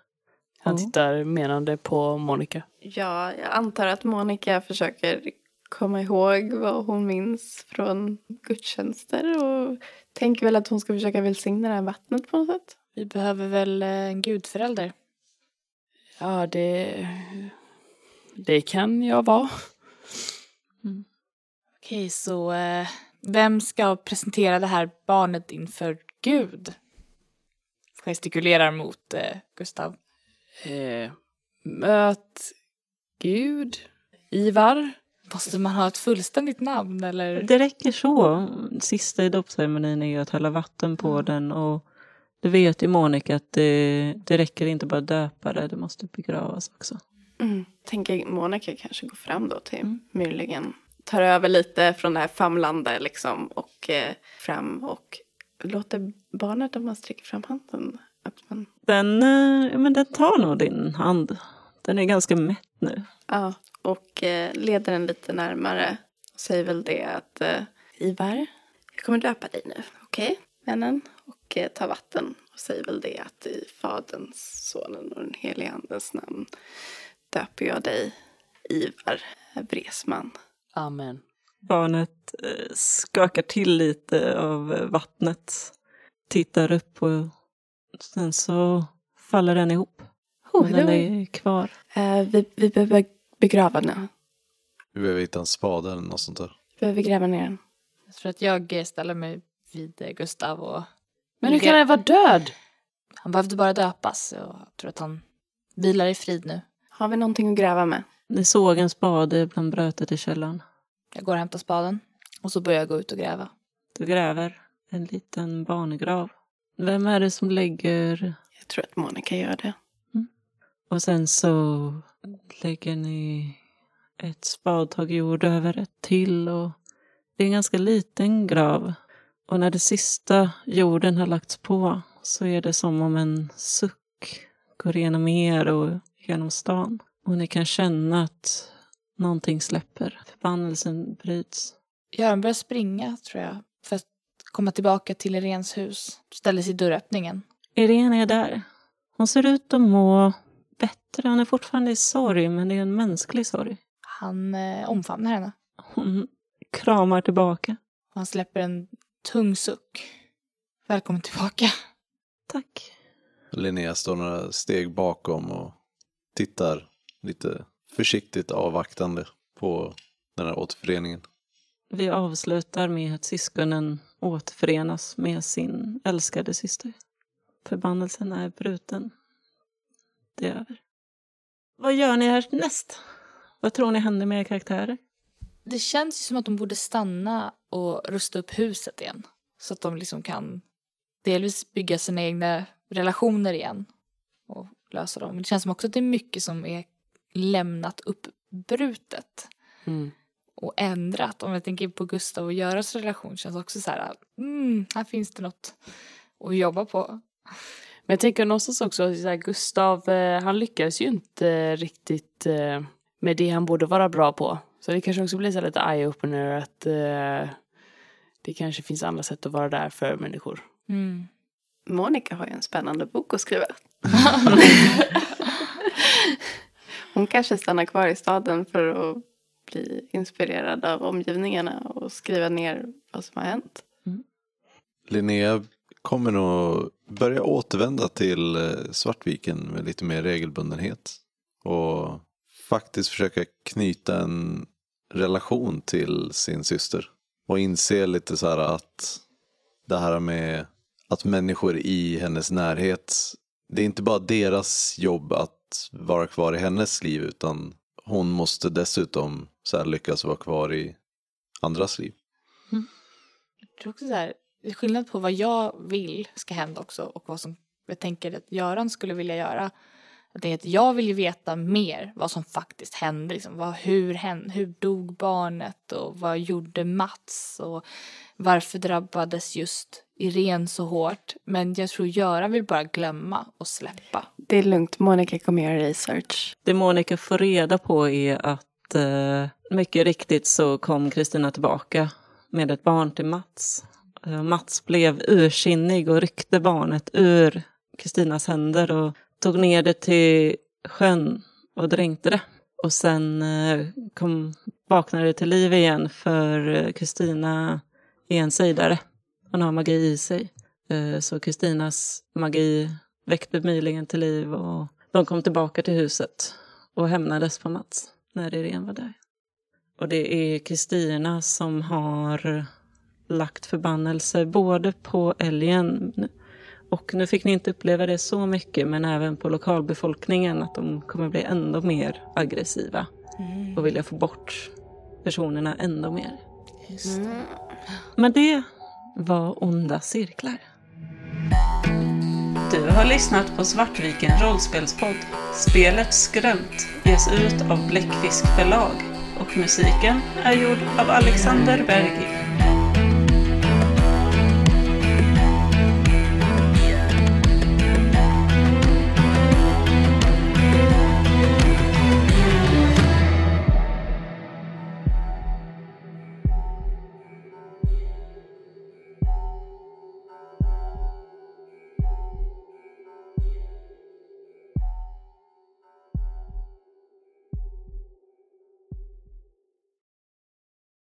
[0.59, 2.62] Han tittar menande på Monica.
[2.80, 5.30] Ja, jag antar att Monica försöker
[5.69, 9.79] komma ihåg vad hon minns från gudstjänster och
[10.12, 12.77] tänker väl att hon ska försöka välsigna det här vattnet på något sätt.
[12.95, 14.93] Vi behöver väl eh, en gudförälder.
[16.21, 17.09] Ja, det...
[18.35, 19.51] Det kan jag vara.
[21.77, 22.89] Okej, så eh,
[23.21, 26.75] vem ska presentera det här barnet inför Gud?
[28.05, 29.97] Gestikulerar mot eh, Gustav.
[30.64, 31.12] Eh,
[31.62, 32.53] möt
[33.19, 33.77] Gud.
[34.31, 34.93] Ivar.
[35.33, 37.43] Måste man ha ett fullständigt namn eller?
[37.43, 38.47] Det räcker så.
[38.81, 41.87] Sista i dopceremonin är ju att hälla vatten på den och
[42.41, 46.07] det vet ju Monica att det, det räcker inte bara att döpa det, det måste
[46.07, 46.99] begravas också.
[47.41, 47.64] Mm.
[47.85, 50.72] Tänker Monica kanske går fram då till Myrligen.
[51.05, 55.18] Tar över lite från det här famlande liksom och eh, fram och
[55.64, 57.99] låter barnet om man sträcker fram handen.
[58.22, 61.37] Att man, Den, eh, men den tar nog din hand.
[61.89, 63.03] Den är ganska mätt nu.
[63.26, 65.97] ja, och eh, leder den lite närmare.
[66.34, 67.62] Och säger väl det att eh,
[67.95, 68.47] Ivar,
[68.95, 71.01] jag kommer döpa dig nu, okej vännen?
[71.24, 75.72] Och eh, tar vatten och säger väl det att i Faderns, Sonen och den helige
[75.72, 76.47] Andens namn
[77.30, 78.14] döper jag dig
[78.70, 79.20] Ivar
[79.62, 80.30] Bresman.
[80.72, 81.20] Amen.
[81.61, 82.34] Barnet
[82.74, 85.72] skakar till lite av vattnet.
[86.28, 87.26] Tittar upp och
[88.01, 88.84] sen så
[89.30, 89.97] faller den ihop.
[90.53, 91.70] Oh, Men den var- är kvar.
[91.94, 93.05] Eh, vi, vi behöver
[93.38, 94.09] begrava den.
[94.92, 96.53] Vi behöver hitta en spade eller något sånt där.
[96.74, 97.59] Vi behöver gräva ner den.
[98.07, 99.40] Jag tror att jag ställer mig
[99.72, 100.82] vid eh, Gustav och
[101.40, 102.51] Men hur kan han vara död?
[103.14, 104.32] han behövde bara döpas.
[104.32, 105.20] Och jag tror att han
[105.74, 106.61] vilar i frid nu.
[106.88, 108.03] Har vi någonting att gräva med?
[108.28, 110.62] Ni såg en spade bland brötet i källaren.
[111.14, 112.01] Jag går och hämtar spaden
[112.42, 113.49] och så börjar jag gå ut och gräva.
[113.99, 116.28] Du gräver en liten barngrav.
[116.76, 119.72] Vem är det som lägger Jag tror att Monica gör det.
[120.89, 121.93] Och sen så
[122.62, 123.55] lägger ni
[124.22, 126.70] ett spadtag jord över ett till och
[127.36, 128.93] det är en ganska liten grav.
[129.49, 134.47] Och när det sista jorden har lagts på så är det som om en suck
[134.76, 135.91] går igenom er och
[136.26, 136.99] genom stan.
[137.26, 138.72] Och ni kan känna att
[139.16, 140.20] någonting släpper.
[140.26, 141.74] Förbannelsen bryts.
[142.11, 143.57] Göran börjar springa tror jag.
[143.84, 144.05] För att
[144.53, 146.20] komma tillbaka till Irens hus.
[146.34, 147.43] Ställer sig i dörröppningen.
[147.74, 148.62] Irene är där.
[149.16, 150.32] Hon ser ut att må
[150.79, 151.29] bättre.
[151.29, 153.76] Hon är fortfarande i sorg, men det är en mänsklig sorg.
[154.01, 155.53] Han eh, omfamnar henne.
[155.95, 156.29] Hon
[156.72, 157.76] kramar tillbaka.
[158.09, 158.89] Och han släpper en
[159.33, 160.14] tung suck.
[160.89, 161.66] Välkommen tillbaka.
[162.47, 162.93] Tack.
[163.53, 165.72] Linnea står några steg bakom och
[166.35, 166.89] tittar
[167.22, 169.95] lite försiktigt avvaktande på
[170.37, 171.20] den här återföreningen.
[171.91, 176.93] Vi avslutar med att syskonen återförenas med sin älskade syster.
[177.66, 179.11] Förbannelsen är bruten.
[180.39, 180.80] Det över.
[181.76, 183.01] Vad gör ni härnäst?
[183.61, 184.99] Vad tror ni händer med era karaktärer?
[185.64, 189.22] Det känns ju som att de borde stanna och rusta upp huset igen.
[189.61, 190.61] Så att de liksom kan
[191.22, 193.84] delvis bygga sina egna relationer igen.
[194.47, 195.28] Och lösa dem.
[195.28, 196.84] Men det känns som också att det är mycket som är
[197.32, 199.49] lämnat uppbrutet.
[199.84, 200.11] Mm.
[200.55, 201.43] och ändrat.
[201.43, 205.30] Om jag tänker på Gustav och Görans relation känns också så här, mm, här finns
[205.30, 205.74] det något
[206.45, 207.20] att jobba på.
[208.09, 212.83] Men jag tänker någonstans också, så här, Gustav, eh, han lyckades ju inte riktigt eh,
[213.21, 214.59] med det han borde vara bra på.
[214.81, 217.51] Så det kanske också blir så lite eye-opener att eh,
[218.43, 220.61] det kanske finns andra sätt att vara där för människor.
[220.89, 221.29] Mm.
[221.89, 223.65] Monica har ju en spännande bok att skriva.
[227.15, 229.17] Hon kanske stannar kvar i staden för att
[229.73, 233.83] bli inspirerad av omgivningarna och skriva ner vad som har hänt.
[235.09, 235.65] Linnea
[236.09, 241.17] kommer nog börja återvända till eh, Svartviken med lite mer regelbundenhet.
[241.65, 242.21] Och
[242.69, 244.67] faktiskt försöka knyta en
[245.15, 247.11] relation till sin syster.
[247.49, 249.21] Och inse lite så här att
[249.87, 250.67] det här med
[251.09, 253.15] att människor i hennes närhet,
[253.69, 258.69] det är inte bara deras jobb att vara kvar i hennes liv utan hon måste
[258.69, 260.97] dessutom så här lyckas vara kvar i
[261.61, 262.13] andras liv.
[262.73, 262.87] Mm.
[263.61, 264.33] Jag tror också så här,
[264.63, 267.57] det är skillnad på vad jag vill ska hända också och vad som
[267.89, 269.71] jag tänker att Göran skulle vilja göra.
[270.33, 273.35] Jag, tänker att jag vill ju veta mer vad som faktiskt hände.
[273.35, 273.57] Liksom.
[273.57, 277.87] Vad, hur, hände, hur dog barnet och vad gjorde Mats och
[278.37, 281.35] varför drabbades just Irene så hårt.
[281.45, 284.27] Men jag tror Göran vill bara glömma och släppa.
[284.37, 286.57] Det är lugnt, Monica kommer göra research.
[286.65, 292.11] Det Monica får reda på är att eh, mycket riktigt så kom Kristina tillbaka
[292.51, 293.85] med ett barn till Mats.
[294.29, 297.62] Eh, Mats blev ursinnig och ryckte barnet ur
[297.99, 300.57] Kristinas händer och tog ner det till
[300.89, 301.43] sjön
[301.76, 302.41] och dränkte det.
[302.83, 304.55] Och sen eh, kom,
[304.89, 307.81] vaknade det till liv igen för eh, Kristina
[308.29, 308.99] är en sejdare.
[309.51, 310.53] Hon har magi i sig.
[311.20, 312.89] Så Kristinas magi
[313.26, 316.55] väckte mylingen till liv och de kom tillbaka till huset
[316.95, 319.12] och hämnades på Mats när Irene var där.
[320.01, 322.66] Och det är Kristina som har
[323.29, 326.12] lagt förbannelse både på älgen
[326.91, 331.01] och nu fick ni inte uppleva det så mycket men även på lokalbefolkningen att de
[331.01, 333.07] kommer bli ändå mer aggressiva
[333.76, 334.70] och vilja få bort
[335.24, 336.37] personerna ändå mer.
[338.16, 338.62] Men det
[339.16, 340.59] var onda cirklar.
[342.70, 345.16] Du har lyssnat på Svartviken rollspelspodd.
[345.55, 348.95] Spelet Skrönt ges ut av Bläckfisk förlag
[349.41, 352.38] och musiken är gjord av Alexander Bergil.